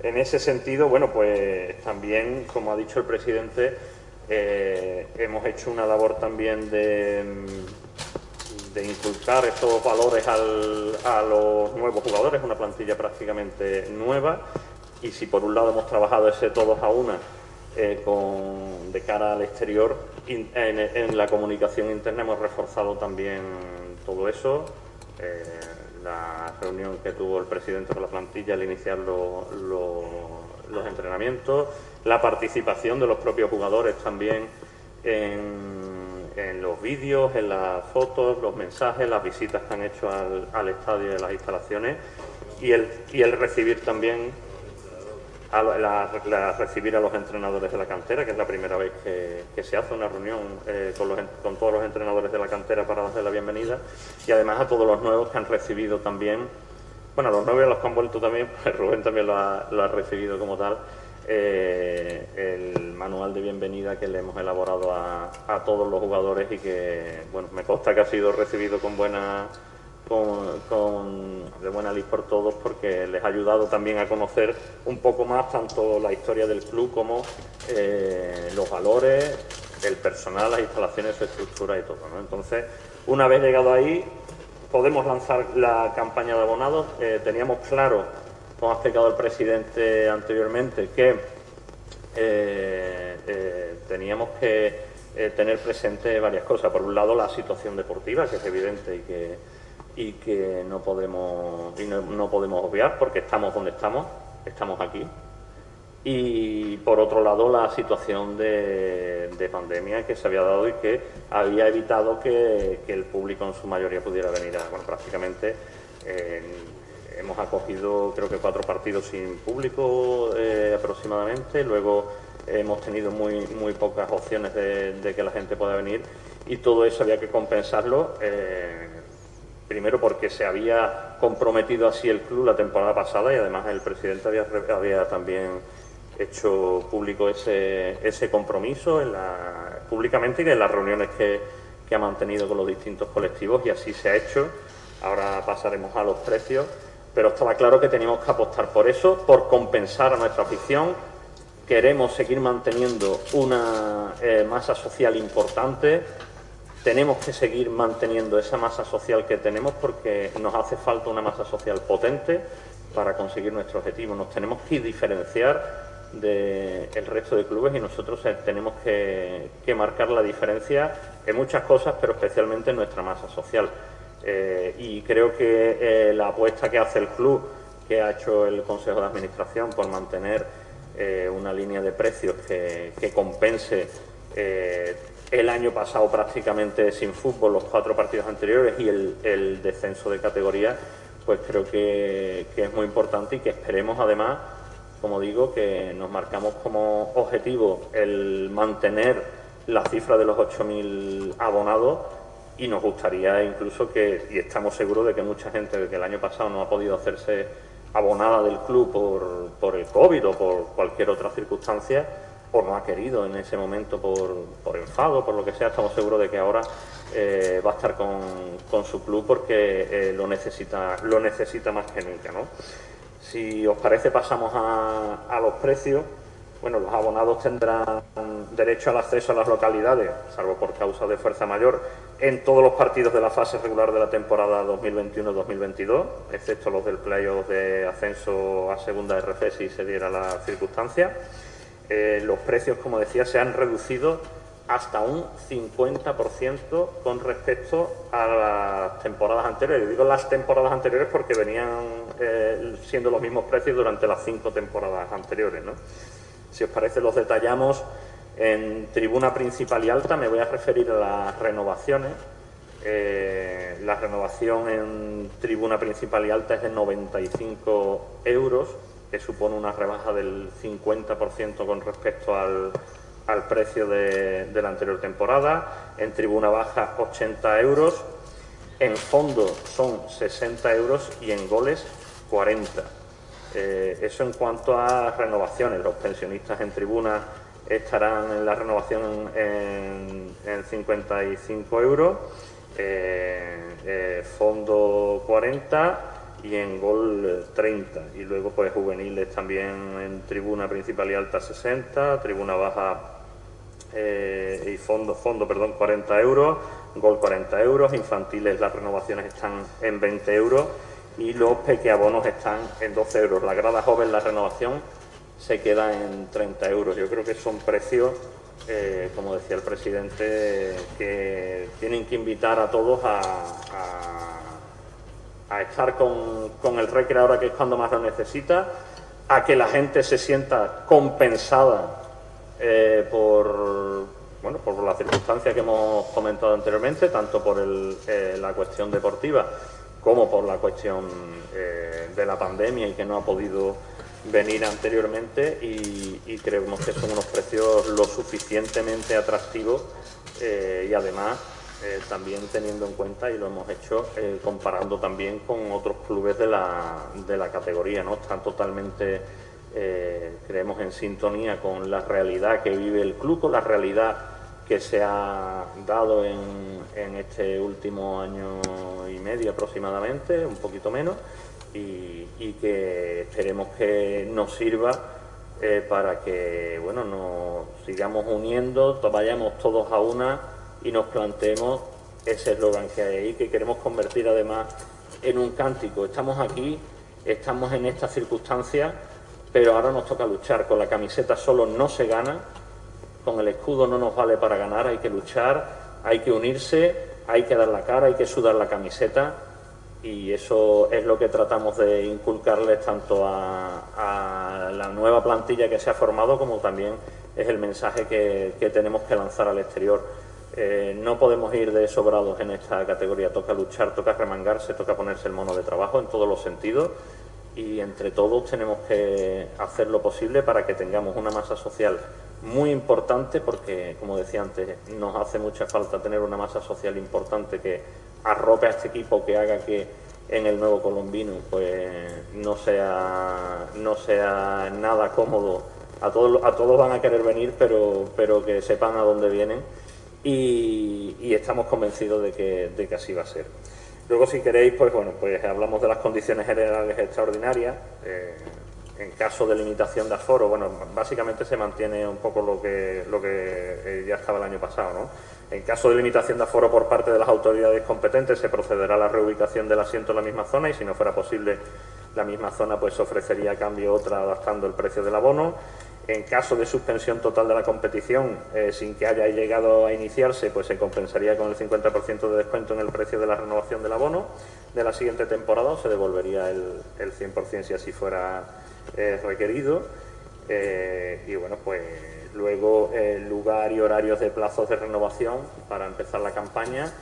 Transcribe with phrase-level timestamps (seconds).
[0.05, 3.75] En ese sentido, bueno, pues también, como ha dicho el presidente,
[4.29, 7.25] eh, hemos hecho una labor también de,
[8.85, 14.43] inculcar estos valores a los nuevos jugadores, una plantilla prácticamente nueva,
[15.01, 17.17] y si por un lado hemos trabajado ese todos a una,
[17.75, 19.97] eh, con, de cara al exterior.
[20.27, 23.41] En, la comunicación interna hemos reforzado también
[24.05, 24.67] todo eso.
[25.19, 25.45] Eh,
[26.05, 31.69] la reunión que tuvo el presidente de la plantilla al iniciar los entrenamientos,
[32.05, 34.47] la participación de los propios jugadores también
[35.03, 40.49] en, en los vídeos, en las fotos, los mensajes, las visitas que han hecho al,
[40.53, 41.97] al estadio y las instalaciones
[42.61, 44.31] y el, y el recibir también
[45.55, 49.77] a recibir a los entrenadores de la cantera, que es la primera vez que, se
[49.77, 50.93] hace una reunión eh,
[51.43, 53.79] con, todos los entrenadores de la cantera para darles la bienvenida,
[54.27, 56.49] y además a todos los nuevos que han recibido también,
[57.15, 59.37] bueno, a los nuevos y a los que han vuelto también, pues Rubén también lo
[59.37, 60.79] ha, recibido como tal,
[61.29, 67.23] eh, el manual de bienvenida que le hemos elaborado a todos los jugadores y que,
[67.33, 69.47] bueno, me consta que ha sido recibido con buena
[70.09, 75.25] con, de buena ley por todos porque les ha ayudado también a conocer un poco
[75.25, 77.23] más tanto la historia del club como
[77.69, 79.39] eh, los valores,
[79.83, 81.99] el personal, las instalaciones, su estructura y todo.
[82.19, 82.65] Entonces,
[83.07, 84.05] una vez llegado ahí,
[84.71, 86.87] podemos lanzar la campaña de abonados.
[87.01, 88.05] Eh, teníamos claro,
[88.61, 91.17] como ha explicado el presidente anteriormente, que
[92.17, 94.95] eh, teníamos que
[95.37, 96.73] tener presente varias cosas.
[96.73, 99.39] Por un lado, la situación deportiva, que es evidente y que
[99.97, 104.07] y que no podemos, y no, podemos obviar porque estamos donde estamos,
[104.45, 105.05] estamos aquí.
[106.07, 111.69] Y por otro lado, la situación de, pandemia que se había dado y que había
[111.69, 115.55] evitado que, el público en su mayoría pudiera venir a, bueno, prácticamente
[117.19, 122.13] hemos acogido creo que cuatro partidos sin público eh, aproximadamente, luego
[122.47, 126.03] hemos tenido muy, muy pocas opciones de, que la gente pueda venir
[126.47, 128.15] y todo eso había que compensarlo.
[128.21, 128.89] Eh,
[129.69, 134.29] primero porque se había comprometido así el club la temporada pasada y además el presidente
[134.71, 135.61] había, también
[136.19, 139.01] hecho público ese, ese compromiso
[139.89, 141.41] públicamente y en las reuniones que,
[141.89, 144.49] que ha mantenido con los distintos colectivos y así se ha hecho.
[145.03, 146.67] Ahora pasaremos a los precios,
[147.15, 150.95] pero estaba claro que teníamos que apostar por eso, por compensar a nuestra afición.
[151.67, 156.03] Queremos seguir manteniendo una eh, masa social importante,
[156.85, 161.45] tenemos que seguir manteniendo esa masa social que tenemos porque nos hace falta una masa
[161.47, 162.41] social potente
[162.95, 164.15] para conseguir nuestro objetivo.
[164.15, 170.23] Nos tenemos que diferenciar del resto de clubes y nosotros eh, tenemos que, marcar la
[170.23, 170.95] diferencia
[171.27, 173.69] en muchas cosas, pero especialmente en nuestra masa social.
[174.23, 177.49] Eh, y creo que eh, la apuesta que hace el club,
[177.89, 180.65] que ha hecho el Consejo de Administración por mantener
[181.35, 183.89] una línea de precios que, compense
[185.41, 190.77] el año pasado prácticamente sin fútbol, los cuatro partidos anteriores y el, descenso de categoría,
[191.27, 194.39] pues creo que, es muy importante y que esperemos además,
[195.01, 199.25] como digo, que nos marcamos como objetivo el mantener
[199.67, 201.99] la cifra de los 8.000 abonados
[202.57, 206.21] y nos gustaría incluso que, y estamos seguros de que mucha gente que el año
[206.21, 207.49] pasado no ha podido hacerse
[207.93, 212.07] abonada del club por, por el COVID o por cualquier otra circunstancia,
[212.55, 215.93] o no ha querido en ese momento por, por enfado, por lo que sea, estamos
[215.93, 216.61] seguros de que ahora
[217.13, 222.03] eh, va a estar con, su club porque eh, lo, necesita, lo necesita más que
[222.03, 222.33] nunca.
[222.33, 222.47] ¿no?
[223.21, 226.03] Si os parece, pasamos a, a los precios.
[226.63, 228.03] Bueno, los abonados tendrán
[228.57, 231.83] derecho al acceso a las localidades, salvo por causa de fuerza mayor,
[232.21, 236.97] en todos los partidos de la fase regular de la temporada 2021-2022, excepto los del
[236.97, 241.15] playoff de ascenso a segunda RC si se diera la circunstancia.
[241.89, 244.21] Eh, los precios, como decía, se han reducido
[244.67, 249.89] hasta un 50% con respecto a las temporadas anteriores.
[249.91, 251.69] digo las temporadas anteriores porque venían
[252.19, 255.63] eh, siendo los mismos precios durante las cinco temporadas anteriores.
[256.51, 257.83] Si os parece, los detallamos
[258.39, 260.17] en tribuna principal y alta.
[260.17, 262.13] Me voy a referir a las renovaciones.
[262.87, 268.69] Eh, la renovación en tribuna principal y alta es de 95 euros
[269.15, 272.73] que supone una rebaja del 50% con respecto al,
[273.49, 275.93] precio de, la anterior temporada.
[275.99, 278.03] En tribuna baja 80 euros,
[278.81, 281.87] en fondo son 60 euros y en goles
[282.29, 282.83] 40.
[283.55, 285.81] Eh, eso en cuanto a renovaciones.
[285.85, 287.21] Los pensionistas en tribuna
[287.69, 292.19] estarán en la renovación en, 55 euros,
[292.77, 296.14] eh, eh, fondo 40
[296.45, 298.01] y en gol 30.
[298.17, 303.01] Y luego pues juveniles también en tribuna principal y alta 60, tribuna baja
[303.95, 306.59] eh, y fondo, fondo perdón, 40 euros,
[306.97, 310.67] gol 40 euros, infantiles las renovaciones están en 20 euros
[311.17, 313.43] y los pequeabonos están en 12 euros.
[313.43, 314.83] La grada joven, la renovación,
[315.39, 316.97] se queda en 30 euros.
[316.97, 318.13] Yo creo que son precios,
[318.69, 324.44] eh, como decía el presidente, que tienen que invitar a todos a
[325.63, 328.69] estar con, el recre ahora que es cuando más lo necesita,
[329.29, 332.03] a que la gente se sienta compensada
[332.61, 334.07] eh, por,
[334.43, 339.47] bueno, por la circunstancia que hemos comentado anteriormente, tanto por eh, la cuestión deportiva
[340.01, 341.07] como por la cuestión
[341.55, 343.77] eh, de la pandemia y que no ha podido
[344.31, 349.83] venir anteriormente y, y, creemos que son unos precios lo suficientemente atractivos
[350.41, 351.39] y además
[351.85, 356.39] eh, también teniendo en cuenta, y lo hemos hecho, eh, comparando también con otros clubes
[356.39, 358.15] de la, de la categoría, ¿no?
[358.15, 359.21] Están totalmente,
[359.75, 364.17] eh, creemos, en sintonía con la realidad que vive el club, con la realidad
[364.67, 366.39] que se ha dado en,
[366.97, 368.63] en este último año
[369.15, 371.17] y medio aproximadamente, un poquito menos,
[371.75, 375.11] y, y que esperemos que nos sirva
[375.89, 380.54] para que bueno nos sigamos uniendo, vayamos todos a una
[380.85, 381.81] y nos planteemos
[382.25, 384.69] ese eslogan que hay ahí, que queremos convertir además
[385.23, 386.05] en un cántico.
[386.05, 386.79] Estamos aquí,
[387.25, 388.95] estamos en esta circunstancia,
[389.53, 390.69] pero ahora nos toca luchar.
[390.69, 392.39] Con la camiseta solo no se gana,
[393.25, 396.95] con el escudo no nos vale para ganar, hay que luchar, hay que unirse,
[397.27, 399.35] hay que dar la cara, hay que sudar la camiseta
[400.05, 405.89] y eso es lo que tratamos de inculcarles tanto a, la nueva plantilla que se
[405.89, 406.95] ha formado como también
[407.35, 410.03] es el mensaje que, tenemos que lanzar al exterior.
[410.57, 415.27] Eh, no podemos ir de sobrados en esta categoría, toca luchar, toca remangarse, toca ponerse
[415.27, 416.91] el mono de trabajo en todos los sentidos
[417.57, 421.99] y entre todos tenemos que hacer lo posible para que tengamos una masa social
[422.43, 427.61] muy importante porque, como decía antes, nos hace mucha falta tener una masa social importante
[427.61, 427.83] que
[428.23, 429.89] arrope a este equipo, que haga que
[430.29, 435.63] en el nuevo colombino pues no sea, no sea nada cómodo.
[436.01, 439.61] A todos, a todos van a querer venir, pero, pero que sepan a dónde vienen
[440.25, 443.45] y, estamos convencidos de que, de que así va a ser.
[444.09, 447.75] Luego, si queréis, pues bueno, pues hablamos de las condiciones generales extraordinarias.
[448.05, 448.35] Eh,
[448.99, 453.21] en caso de limitación de aforo, bueno, básicamente se mantiene un poco lo que, lo
[453.21, 455.11] que eh, ya estaba el año pasado, ¿no?
[455.51, 458.99] En caso de limitación de aforo por parte de las autoridades competentes, se procederá a
[458.99, 461.59] la reubicación del asiento en la misma zona y, si no fuera posible
[462.15, 465.55] la misma zona, pues ofrecería a cambio otra adaptando el precio del abono.
[466.07, 470.51] En caso de suspensión total de la competición, eh, sin que haya llegado a iniciarse,
[470.51, 473.93] pues se compensaría con el 50% de descuento en el precio de la renovación del
[473.93, 474.27] abono
[474.75, 478.45] de la siguiente temporada o se devolvería el, el 100% si así fuera
[478.99, 479.83] eh, requerido.
[480.47, 481.81] Eh, y bueno, pues
[482.35, 485.37] luego el lugar y horarios de plazos de renovación
[485.71, 486.93] para empezar la campaña.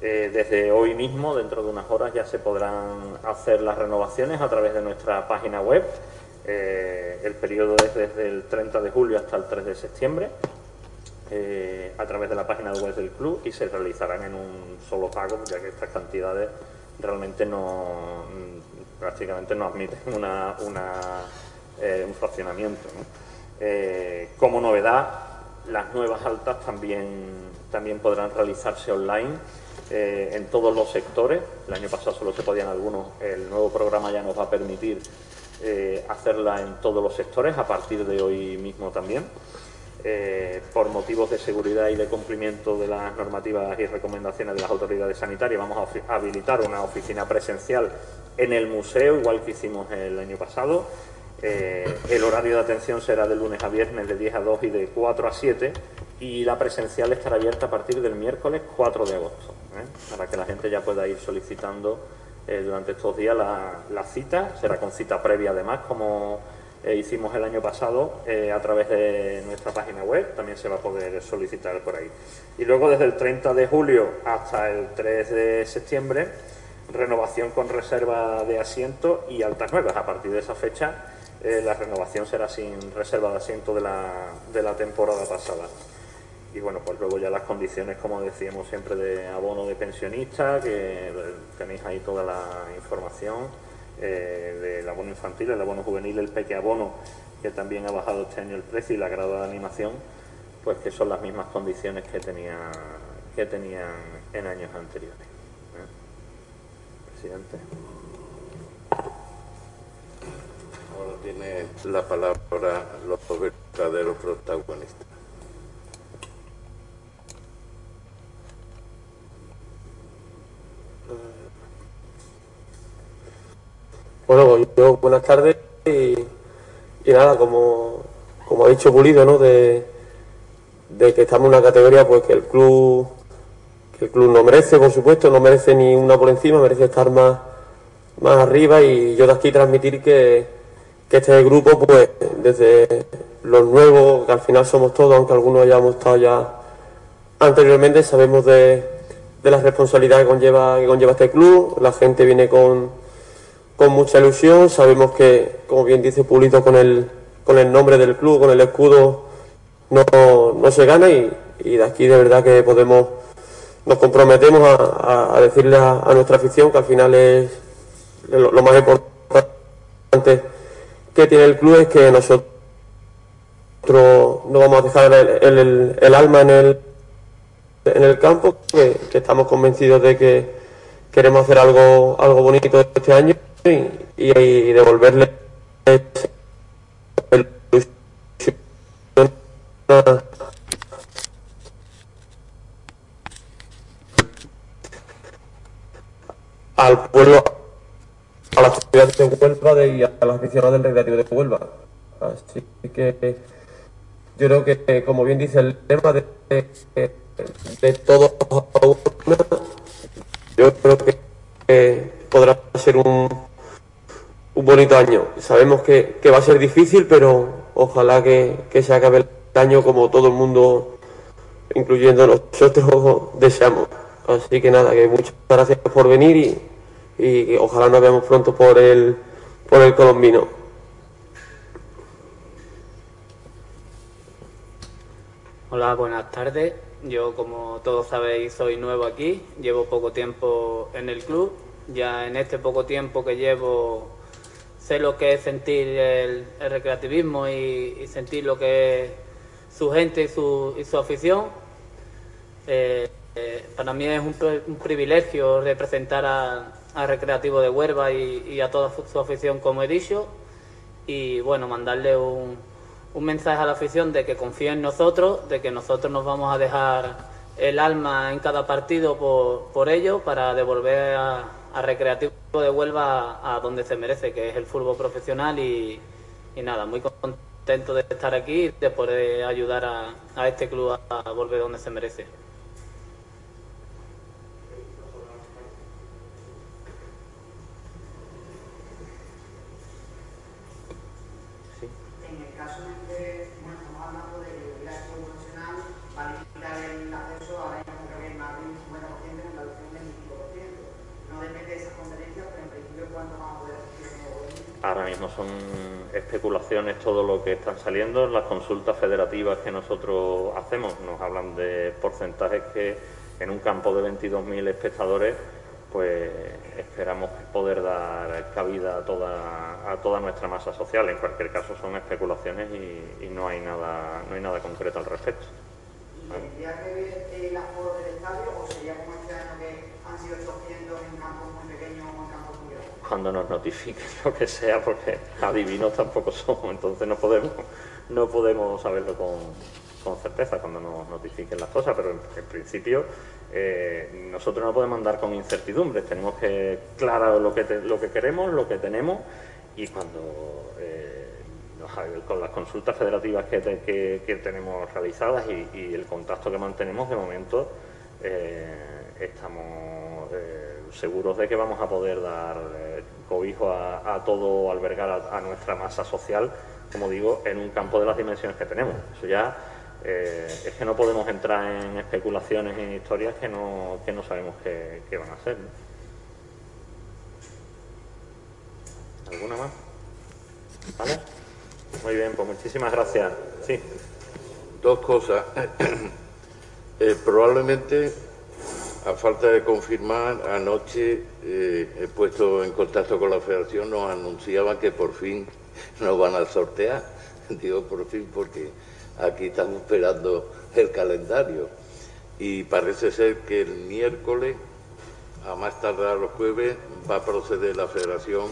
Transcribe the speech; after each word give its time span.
desde 0.00 0.70
hoy 0.70 0.94
mismo, 0.94 1.34
dentro 1.34 1.62
de 1.62 1.70
unas 1.70 1.88
horas, 1.90 2.12
ya 2.12 2.24
se 2.24 2.38
podrán 2.38 3.18
hacer 3.24 3.60
las 3.60 3.78
renovaciones 3.78 4.40
a 4.40 4.48
través 4.48 4.74
de 4.74 4.82
nuestra 4.82 5.26
página 5.26 5.60
web 5.60 5.84
eh, 6.44 7.20
el 7.22 7.34
periodo 7.34 7.76
es 7.76 7.94
desde 7.94 8.28
el 8.28 8.44
30 8.44 8.80
de 8.80 8.90
julio 8.90 9.18
hasta 9.18 9.36
el 9.36 9.44
3 9.44 9.64
de 9.64 9.74
septiembre 9.76 10.28
eh, 11.30 11.92
a 11.96 12.04
través 12.04 12.28
de 12.28 12.34
la 12.34 12.46
página 12.46 12.72
web 12.72 12.94
del 12.96 13.10
club 13.10 13.42
y 13.44 13.52
se 13.52 13.68
realizarán 13.68 14.24
en 14.24 14.34
un 14.34 14.78
solo 14.88 15.08
pago, 15.08 15.38
ya 15.44 15.60
que 15.60 15.68
estas 15.68 15.90
cantidades 15.90 16.48
realmente 16.98 17.46
no 17.46 18.24
prácticamente 18.98 19.54
no 19.54 19.66
admiten 19.66 19.98
una, 20.14 20.54
eh, 21.80 22.04
un 22.06 22.14
fraccionamiento. 22.14 22.88
como 24.36 24.60
novedad, 24.60 25.08
las 25.68 25.94
nuevas 25.94 26.24
altas 26.26 26.60
también, 26.66 27.50
también 27.70 28.00
podrán 28.00 28.32
realizarse 28.34 28.90
online 28.90 29.30
en 29.90 30.46
todos 30.46 30.74
los 30.74 30.90
sectores. 30.90 31.40
El 31.68 31.74
año 31.74 31.88
pasado 31.88 32.16
solo 32.16 32.32
se 32.32 32.42
podían 32.42 32.68
algunos, 32.68 33.08
el 33.20 33.48
nuevo 33.50 33.70
programa 33.70 34.10
ya 34.10 34.22
nos 34.22 34.36
va 34.38 34.44
a 34.44 34.50
permitir 34.50 35.00
eh, 35.62 36.04
hacerla 36.08 36.60
en 36.60 36.74
todos 36.80 37.02
los 37.02 37.14
sectores 37.14 37.56
a 37.56 37.66
partir 37.66 38.04
de 38.04 38.20
hoy 38.20 38.56
mismo 38.58 38.90
también. 38.90 39.24
Eh, 40.04 40.60
por 40.72 40.88
motivos 40.88 41.30
de 41.30 41.38
seguridad 41.38 41.88
y 41.88 41.94
de 41.94 42.06
cumplimiento 42.06 42.76
de 42.76 42.88
las 42.88 43.16
normativas 43.16 43.78
y 43.78 43.86
recomendaciones 43.86 44.56
de 44.56 44.62
las 44.62 44.70
autoridades 44.70 45.16
sanitarias, 45.16 45.60
vamos 45.60 45.88
a 46.08 46.14
habilitar 46.14 46.60
una 46.62 46.82
oficina 46.82 47.28
presencial 47.28 47.92
en 48.36 48.52
el 48.52 48.66
museo, 48.66 49.20
igual 49.20 49.42
que 49.42 49.52
hicimos 49.52 49.90
el 49.92 50.18
año 50.18 50.36
pasado. 50.36 50.86
Eh, 51.40 51.84
el 52.10 52.24
horario 52.24 52.56
de 52.56 52.60
atención 52.62 53.00
será 53.00 53.28
de 53.28 53.36
lunes 53.36 53.62
a 53.62 53.68
viernes 53.68 54.08
de 54.08 54.16
10 54.16 54.34
a 54.34 54.40
2 54.40 54.62
y 54.64 54.70
de 54.70 54.86
4 54.86 55.28
a 55.28 55.32
7 55.32 55.72
y 56.18 56.44
la 56.44 56.58
presencial 56.58 57.12
estará 57.12 57.36
abierta 57.36 57.66
a 57.66 57.70
partir 57.70 58.00
del 58.00 58.14
miércoles 58.14 58.62
4 58.76 59.06
de 59.06 59.14
agosto, 59.14 59.54
para 60.10 60.28
que 60.28 60.36
la 60.36 60.44
gente 60.44 60.70
ya 60.70 60.80
pueda 60.80 61.06
ir 61.06 61.18
solicitando 61.18 61.98
eh, 62.46 62.62
durante 62.64 62.92
estos 62.92 63.16
días 63.16 63.36
la, 63.36 64.02
cita, 64.04 64.56
será 64.60 64.78
con 64.78 64.90
cita 64.90 65.22
previa 65.22 65.50
además, 65.50 65.80
como 65.86 66.40
eh, 66.82 66.96
hicimos 66.96 67.32
el 67.36 67.44
año 67.44 67.62
pasado 67.62 68.20
eh, 68.26 68.50
a 68.50 68.60
través 68.60 68.88
de 68.88 69.42
nuestra 69.46 69.72
página 69.72 70.02
web, 70.02 70.34
también 70.34 70.58
se 70.58 70.68
va 70.68 70.76
a 70.76 70.78
poder 70.78 71.22
solicitar 71.22 71.78
por 71.80 71.96
ahí. 71.96 72.10
Y 72.58 72.64
luego 72.64 72.90
desde 72.90 73.04
el 73.04 73.16
30 73.16 73.54
de 73.54 73.66
julio 73.68 74.08
hasta 74.24 74.70
el 74.70 74.88
3 74.94 75.30
de 75.30 75.66
septiembre, 75.66 76.28
renovación 76.92 77.50
con 77.50 77.68
reserva 77.68 78.42
de 78.44 78.58
asiento 78.58 79.24
y 79.28 79.42
altas 79.42 79.72
nuevas. 79.72 79.96
A 79.96 80.04
partir 80.04 80.32
de 80.32 80.40
esa 80.40 80.54
fecha, 80.54 80.94
la 81.42 81.74
renovación 81.74 82.26
será 82.26 82.48
sin 82.48 82.92
reserva 82.94 83.30
de 83.30 83.36
asiento 83.36 83.74
de 83.74 83.80
la, 83.80 84.04
de 84.52 84.62
la 84.62 84.76
temporada 84.76 85.24
pasada 85.24 85.64
y 86.54 86.60
bueno, 86.60 86.80
pues 86.84 86.98
luego 87.00 87.18
ya 87.18 87.30
las 87.30 87.42
condiciones, 87.42 87.96
como 87.96 88.20
decíamos 88.20 88.68
siempre, 88.68 88.94
de 88.94 89.26
abono 89.28 89.66
de 89.66 89.74
pensionista, 89.74 90.60
que 90.60 91.10
tenéis 91.56 91.82
ahí 91.84 92.00
toda 92.00 92.22
la 92.22 92.44
información 92.76 93.46
eh, 94.00 94.58
del 94.60 94.88
abono 94.88 95.10
infantil, 95.10 95.50
el 95.50 95.60
abono 95.60 95.82
juvenil, 95.82 96.18
el 96.18 96.28
peque 96.28 96.54
abono, 96.54 96.92
que 97.40 97.50
también 97.50 97.86
ha 97.86 97.90
bajado 97.90 98.22
este 98.22 98.42
año 98.42 98.56
el 98.56 98.62
precio 98.62 98.94
y 98.94 98.98
la 98.98 99.08
grada 99.08 99.40
de 99.40 99.50
animación, 99.50 99.92
pues 100.62 100.76
que 100.78 100.90
son 100.90 101.08
las 101.08 101.22
mismas 101.22 101.46
condiciones 101.46 102.04
que, 102.04 102.20
tenía, 102.20 102.58
que 103.34 103.46
tenían 103.46 103.90
en 104.34 104.46
años 104.46 104.74
anteriores. 104.74 105.20
¿eh? 105.20 105.86
Presidente. 107.12 107.56
Ahora 110.98 111.16
tiene 111.22 111.66
la 111.84 112.06
palabra 112.06 112.84
los 113.06 113.40
verdaderos 113.40 114.16
protagonistas. 114.18 115.11
Bueno, 124.34 124.66
yo 124.78 124.96
buenas 124.96 125.22
tardes 125.24 125.56
y, 125.84 126.16
nada, 127.04 127.36
como, 127.36 128.00
como 128.48 128.64
ha 128.64 128.70
dicho 128.70 128.90
Pulido, 128.90 129.26
¿no? 129.26 129.36
De, 129.36 129.84
que 130.98 131.22
estamos 131.22 131.48
en 131.48 131.54
una 131.54 131.62
categoría 131.62 132.08
pues 132.08 132.22
que 132.22 132.32
el 132.32 132.42
club 132.44 133.08
que 133.98 134.06
el 134.06 134.10
club 134.10 134.32
no 134.32 134.42
merece, 134.42 134.78
por 134.78 134.90
supuesto, 134.90 135.28
no 135.28 135.38
merece 135.38 135.74
ni 135.74 135.94
una 135.94 136.16
por 136.16 136.30
encima, 136.30 136.62
merece 136.62 136.84
estar 136.84 137.10
más, 137.10 137.40
más 138.22 138.38
arriba 138.38 138.80
y 138.80 139.16
yo 139.16 139.26
de 139.26 139.34
aquí 139.34 139.52
transmitir 139.52 140.00
que, 140.02 140.46
este 141.10 141.44
grupo, 141.44 141.78
pues 141.80 142.08
desde 142.42 143.04
los 143.42 143.66
nuevos, 143.66 144.24
que 144.24 144.32
al 144.32 144.40
final 144.40 144.64
somos 144.64 144.94
todos, 144.94 145.14
aunque 145.14 145.34
algunos 145.34 145.64
hayamos 145.64 145.96
estado 145.96 146.16
ya 146.16 146.54
anteriormente, 147.38 148.02
sabemos 148.02 148.46
de, 148.46 148.82
de 149.42 149.50
la 149.50 149.60
responsabilidad 149.60 150.20
que 150.20 150.26
conlleva, 150.26 150.80
que 150.80 150.86
conlleva 150.86 151.12
este 151.12 151.30
club, 151.30 151.76
la 151.82 151.92
gente 151.92 152.24
viene 152.24 152.48
con 152.48 153.01
con 153.76 153.92
mucha 153.92 154.18
ilusión. 154.18 154.70
Sabemos 154.70 155.12
que, 155.12 155.60
como 155.66 155.84
bien 155.84 156.02
dice 156.02 156.24
Pulito, 156.24 156.62
con 156.62 156.76
el, 156.76 157.10
con 157.44 157.58
el 157.58 157.70
nombre 157.72 157.98
del 157.98 158.16
club, 158.16 158.40
con 158.40 158.50
el 158.50 158.60
escudo, 158.60 159.24
no, 159.90 160.04
no 160.54 160.70
se 160.70 160.86
gana 160.86 161.08
y, 161.10 161.30
de 161.64 161.84
aquí 161.84 162.06
de 162.06 162.16
verdad 162.16 162.42
que 162.42 162.62
podemos, 162.62 163.06
nos 163.86 163.98
comprometemos 163.98 164.62
a, 164.80 165.38
decirle 165.40 165.76
a, 165.76 166.10
nuestra 166.14 166.36
afición 166.36 166.72
que 166.72 166.78
al 166.78 166.84
final 166.84 167.14
es 167.14 167.50
lo, 168.30 168.50
más 168.62 168.76
importante 168.76 170.42
que 171.14 171.26
tiene 171.26 171.44
el 171.44 171.58
club 171.58 171.76
es 171.76 171.88
que 171.88 172.10
nosotros 172.10 172.46
no 173.88 174.58
vamos 174.58 174.78
a 174.78 174.82
dejar 174.82 175.12
el, 175.42 176.14
alma 176.14 176.40
en 176.40 176.50
el, 176.50 176.80
en 177.84 178.02
el 178.02 178.18
campo, 178.18 178.56
que, 178.72 178.96
que 179.10 179.18
estamos 179.18 179.46
convencidos 179.46 180.00
de 180.02 180.16
que 180.16 180.50
queremos 181.12 181.42
hacer 181.42 181.58
algo, 181.58 182.16
algo 182.18 182.42
bonito 182.42 182.80
este 182.80 183.12
año 183.12 183.36
y, 183.64 184.72
devolverle 184.72 185.30
al 196.76 197.08
pueblo, 197.10 197.44
a 198.56 198.62
la 198.62 198.70
ciudad 198.70 199.16
de 199.16 199.24
Huelva 199.24 199.86
y 199.86 200.02
a 200.02 200.12
las 200.20 200.36
aficionados 200.36 200.82
del 200.82 200.94
recreativo 200.94 201.16
de 201.16 201.26
Huelva. 201.30 201.68
Así 202.20 202.64
que 202.92 203.36
yo 204.38 204.48
creo 204.48 204.64
que, 204.64 205.04
como 205.04 205.24
bien 205.24 205.38
dice 205.38 205.60
el 205.60 205.76
tema 205.76 206.12
de, 206.12 206.24
de, 206.50 207.92
todos, 208.04 208.32
yo 210.56 210.74
creo 210.74 210.98
que 210.98 212.12
podrá 212.28 212.58
ser 212.74 212.96
un, 212.96 213.28
un 214.54 214.64
bonito 214.64 214.96
año. 214.96 215.26
Sabemos 215.38 215.82
que, 215.82 216.18
va 216.30 216.38
a 216.38 216.42
ser 216.42 216.58
difícil, 216.58 217.06
pero 217.06 217.48
ojalá 217.74 218.22
que, 218.22 218.56
se 218.82 218.94
acabe 218.94 219.18
el 219.18 219.28
año 219.54 219.82
como 219.82 220.10
todo 220.10 220.28
el 220.28 220.34
mundo, 220.34 220.98
incluyendo 221.74 222.26
nosotros, 222.26 223.30
deseamos. 223.38 223.88
Así 224.26 224.60
que 224.60 224.70
nada, 224.70 224.92
que 224.92 225.08
muchas 225.08 225.34
gracias 225.48 225.78
por 225.78 226.08
venir 226.08 226.36
y, 227.18 227.24
y 227.24 227.56
ojalá 227.56 227.88
nos 227.88 228.00
veamos 228.00 228.24
pronto 228.24 228.54
por 228.54 228.78
el, 228.78 229.16
por 229.68 229.80
el 229.80 229.94
colombino. 229.94 230.46
Hola, 235.70 235.94
buenas 235.94 236.30
tardes. 236.30 236.74
Yo, 237.02 237.34
como 237.34 237.80
todos 237.82 238.06
sabéis, 238.06 238.52
soy 238.52 238.76
nuevo 238.76 239.04
aquí. 239.04 239.42
Llevo 239.60 239.86
poco 239.86 240.12
tiempo 240.12 240.90
en 240.92 241.08
el 241.08 241.24
club. 241.24 241.52
Ya 241.88 242.26
en 242.26 242.36
este 242.36 242.58
poco 242.58 242.84
tiempo 242.84 243.24
que 243.24 243.36
llevo 243.36 244.06
sé 244.82 244.98
lo 244.98 245.16
que 245.16 245.34
es 245.34 245.42
sentir 245.42 245.86
el, 245.86 246.44
recreativismo 246.60 247.48
y, 247.48 248.06
sentir 248.08 248.44
lo 248.44 248.58
que 248.58 249.04
es 249.04 249.10
su 249.76 249.90
gente 249.90 250.24
y 250.24 250.28
su, 250.28 250.98
afición. 250.98 251.46
Eh, 252.66 253.08
eh, 253.34 253.66
para 253.76 253.92
mí 253.92 254.04
es 254.04 254.20
un, 254.20 254.76
privilegio 254.76 255.60
representar 255.60 256.24
a, 256.26 256.78
Recreativo 257.06 257.60
de 257.60 257.70
Huerva 257.70 258.12
y, 258.12 258.60
a 258.60 258.70
toda 258.70 258.92
su 259.10 259.18
afición, 259.18 259.60
como 259.60 259.82
he. 259.82 260.00
Y 261.06 261.40
bueno, 261.40 261.66
mandarle 261.66 262.16
un, 262.16 262.58
un 263.14 263.24
mensaje 263.24 263.62
a 263.62 263.66
la 263.66 263.72
afición 263.72 264.12
de 264.12 264.26
que 264.26 264.36
confíe 264.36 264.68
en 264.68 264.82
nosotros, 264.82 265.48
de 265.48 265.60
que 265.62 265.70
nosotros 265.70 266.12
nos 266.12 266.24
vamos 266.24 266.54
a 266.54 266.58
dejar 266.58 267.30
el 267.56 267.78
alma 267.78 268.32
en 268.32 268.40
cada 268.40 268.66
partido 268.66 269.16
por, 269.16 269.72
por 269.72 269.88
ello 269.88 270.20
para 270.20 270.54
devolver 270.54 271.16
a, 271.16 271.44
Recreativo 271.80 272.32
de 272.52 272.68
Huelva 272.68 273.40
a, 273.42 273.60
donde 273.60 273.84
se 273.84 273.96
merece, 273.96 274.32
que 274.32 274.50
es 274.50 274.56
el 274.56 274.66
fútbol 274.66 274.96
profesional 274.96 275.58
y, 275.58 275.98
nada, 276.56 276.84
muy 276.84 277.00
contento 277.00 277.94
de 277.94 278.00
estar 278.02 278.34
aquí 278.34 278.64
y 278.64 278.74
de 278.78 278.90
poder 278.90 279.44
ayudar 279.44 279.84
a, 279.86 280.14
a 280.36 280.48
este 280.48 280.68
club 280.68 280.98
a 281.08 281.30
volver 281.32 281.60
donde 281.60 281.78
se 281.78 281.90
merece. 281.90 282.26
Mismo 305.22 305.36
son 305.36 305.46
especulaciones 306.12 306.98
todo 306.98 307.22
lo 307.22 307.44
que 307.44 307.52
están 307.52 307.78
saliendo. 307.78 308.26
Las 308.26 308.42
consultas 308.46 308.96
federativas 308.96 309.58
que 309.58 309.70
nosotros 309.70 310.52
hacemos 310.56 310.98
nos 311.06 311.20
hablan 311.20 311.54
de 311.54 311.94
porcentajes 312.02 312.60
que 312.74 312.98
en 313.38 313.50
un 313.50 313.60
campo 313.60 313.94
de 313.94 314.10
22.000 314.10 314.68
espectadores 314.68 315.36
pues 315.92 316.28
esperamos 316.76 317.30
poder 317.52 317.84
dar 317.84 318.50
cabida 318.52 318.96
a 318.96 319.04
toda, 319.04 319.92
a 319.92 319.96
toda 319.98 320.18
nuestra 320.18 320.48
masa 320.48 320.74
social. 320.74 321.08
En 321.08 321.18
cualquier 321.18 321.52
caso 321.52 321.76
son 321.76 321.94
especulaciones 321.94 322.68
y, 322.72 323.28
no 323.28 323.46
hay 323.46 323.60
nada 323.60 324.22
no 324.28 324.34
hay 324.34 324.40
nada 324.40 324.58
concreto 324.58 324.98
al 324.98 325.04
respecto. 325.04 325.46
¿Y 326.26 326.32
tendría 326.32 326.82
que 326.82 326.94
ver 326.94 327.28
el 327.32 327.56
aforo 327.56 327.94
del 327.94 328.16
estadio 328.16 328.50
o 328.58 328.66
sería 328.66 328.96
como 328.96 329.14
este 329.22 329.34
año 329.34 329.52
que 329.60 329.84
han 330.04 330.18
sido 330.18 330.34
800 330.34 331.00
en 331.00 331.16
campos 331.20 331.46
muy 331.62 331.74
pequeños 331.74 332.06
o 332.10 332.24
en 332.24 332.30
campos 332.30 332.58
muy 332.64 332.74
grandes? 332.74 333.01
Cuando 333.12 333.30
nos 333.30 333.50
notifiquen 333.50 334.06
lo 334.24 334.32
que 334.32 334.46
sea, 334.46 334.82
porque 334.82 335.18
adivinos 335.42 335.92
tampoco 335.92 336.32
somos, 336.32 336.70
entonces 336.70 337.06
no 337.06 337.16
podemos, 337.16 337.50
no 338.08 338.26
podemos 338.26 338.80
saberlo 338.80 339.14
con, 339.18 339.36
con 340.02 340.16
certeza 340.16 340.58
cuando 340.58 340.80
nos 340.80 341.06
notifiquen 341.10 341.60
las 341.60 341.68
cosas, 341.68 341.94
pero 341.94 342.12
en, 342.12 342.44
principio 342.46 343.04
eh, 343.52 344.28
nosotros 344.30 344.64
no 344.64 344.72
podemos 344.72 344.96
andar 344.96 345.20
con 345.20 345.34
incertidumbres, 345.34 346.06
tenemos 346.06 346.36
que 346.36 346.78
claro 346.96 347.38
lo 347.38 347.54
que, 347.54 347.64
lo 347.84 348.00
que 348.00 348.08
queremos, 348.08 348.50
lo 348.50 348.66
que 348.66 348.78
tenemos 348.78 349.18
y 349.76 349.88
cuando 349.88 350.72
eh, 350.80 351.28
con 352.26 352.40
las 352.40 352.48
consultas 352.48 352.96
federativas 352.96 353.44
que, 353.44 354.22
que, 354.26 354.36
tenemos 354.36 354.90
realizadas 354.90 355.44
y, 355.50 355.92
el 355.94 356.06
contacto 356.06 356.50
que 356.50 356.56
mantenemos 356.56 357.10
de 357.10 357.16
momento 357.16 357.72
eh, 358.22 359.12
estamos 359.20 360.30
seguros 360.92 361.36
de 361.38 361.48
que 361.48 361.56
vamos 361.56 361.80
a 361.80 361.88
poder 361.88 362.20
dar 362.20 362.56
cobijo 363.28 363.72
a, 363.72 364.22
todo, 364.24 364.70
albergar 364.70 365.08
a, 365.08 365.38
a 365.38 365.40
nuestra 365.40 365.74
masa 365.74 366.04
social 366.04 366.50
como 366.92 367.08
digo, 367.08 367.42
en 367.46 367.58
un 367.58 367.70
campo 367.70 367.98
de 367.98 368.06
las 368.06 368.16
dimensiones 368.16 368.56
que 368.56 368.66
tenemos. 368.66 368.94
Eso 369.16 369.26
ya 369.26 369.56
eh, 370.04 370.46
es 370.66 370.74
que 370.74 370.84
no 370.84 370.94
podemos 370.94 371.26
entrar 371.26 371.82
en 371.82 371.96
especulaciones 371.98 372.76
en 372.78 372.92
historias 372.92 373.34
que 373.36 373.48
no, 373.48 373.98
que 374.04 374.12
no 374.12 374.22
sabemos 374.22 374.54
qué, 374.62 375.02
van 375.16 375.30
a 375.30 375.34
hacer. 375.34 375.56
¿Alguna 379.30 379.56
más? 379.56 379.70
¿Vale? 380.98 381.18
Muy 382.04 382.14
bien, 382.16 382.32
pues 382.36 382.48
muchísimas 382.48 382.92
gracias. 382.92 383.32
Sí. 383.66 383.80
Dos 384.82 385.00
cosas. 385.00 385.44
Eh, 387.00 387.16
probablemente, 387.24 388.14
a 389.04 389.14
falta 389.14 389.48
de 389.48 389.64
confirmar, 389.64 390.48
anoche 390.48 391.22
eh, 391.44 391.96
he 392.00 392.08
puesto 392.08 392.62
en 392.62 392.72
contacto 392.72 393.18
con 393.18 393.30
la 393.30 393.40
federación, 393.40 393.90
nos 393.90 394.10
anunciaban 394.10 394.78
que 394.78 394.92
por 394.92 395.12
fin 395.12 395.46
nos 396.00 396.18
van 396.18 396.34
a 396.34 396.46
sortear. 396.46 397.02
Digo 397.48 397.82
por 397.82 398.06
fin 398.06 398.28
porque 398.32 398.70
Aquí 399.18 399.46
estamos 399.46 399.82
esperando 399.82 400.50
el 400.74 400.90
calendario 400.90 401.68
y 402.38 402.64
parece 402.64 403.12
ser 403.12 403.40
que 403.40 403.60
el 403.60 403.68
miércoles, 403.68 404.56
a 405.46 405.54
más 405.54 405.80
tardar 405.80 406.16
los 406.16 406.32
jueves, 406.32 406.76
va 407.10 407.16
a 407.16 407.24
proceder 407.24 407.76
la 407.76 407.86
federación 407.86 408.46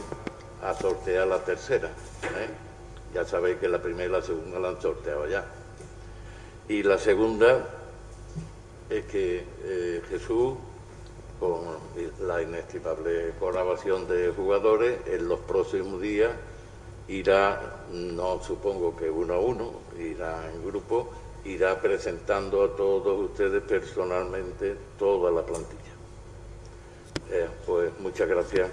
a 0.62 0.74
sortear 0.74 1.26
la 1.26 1.38
tercera. 1.38 1.88
¿eh? 1.88 2.48
Ya 3.14 3.24
sabéis 3.24 3.56
que 3.58 3.68
la 3.68 3.80
primera 3.80 4.08
y 4.08 4.12
la 4.12 4.22
segunda 4.22 4.60
la 4.60 4.68
han 4.68 4.80
sorteado 4.82 5.26
ya. 5.28 5.46
Y 6.68 6.82
la 6.82 6.98
segunda 6.98 7.66
es 8.90 9.04
que 9.06 9.44
eh, 9.62 10.02
Jesús, 10.10 10.54
con 11.38 11.60
la 12.26 12.42
inestimable 12.42 13.32
colaboración 13.38 14.06
de 14.08 14.32
jugadores, 14.32 14.98
en 15.06 15.28
los 15.28 15.38
próximos 15.40 16.00
días 16.00 16.32
irá, 17.08 17.84
no 17.92 18.42
supongo 18.42 18.94
que 18.96 19.08
uno 19.08 19.34
a 19.34 19.38
uno, 19.38 19.72
irá 19.98 20.50
en 20.52 20.64
grupo, 20.64 21.10
irá 21.44 21.80
presentando 21.80 22.62
a 22.64 22.76
todos 22.76 23.30
ustedes 23.30 23.62
personalmente 23.62 24.76
toda 24.98 25.30
la 25.30 25.42
plantilla. 25.42 25.80
Eh, 27.30 27.48
pues 27.64 27.92
muchas 28.00 28.28
gracias. 28.28 28.68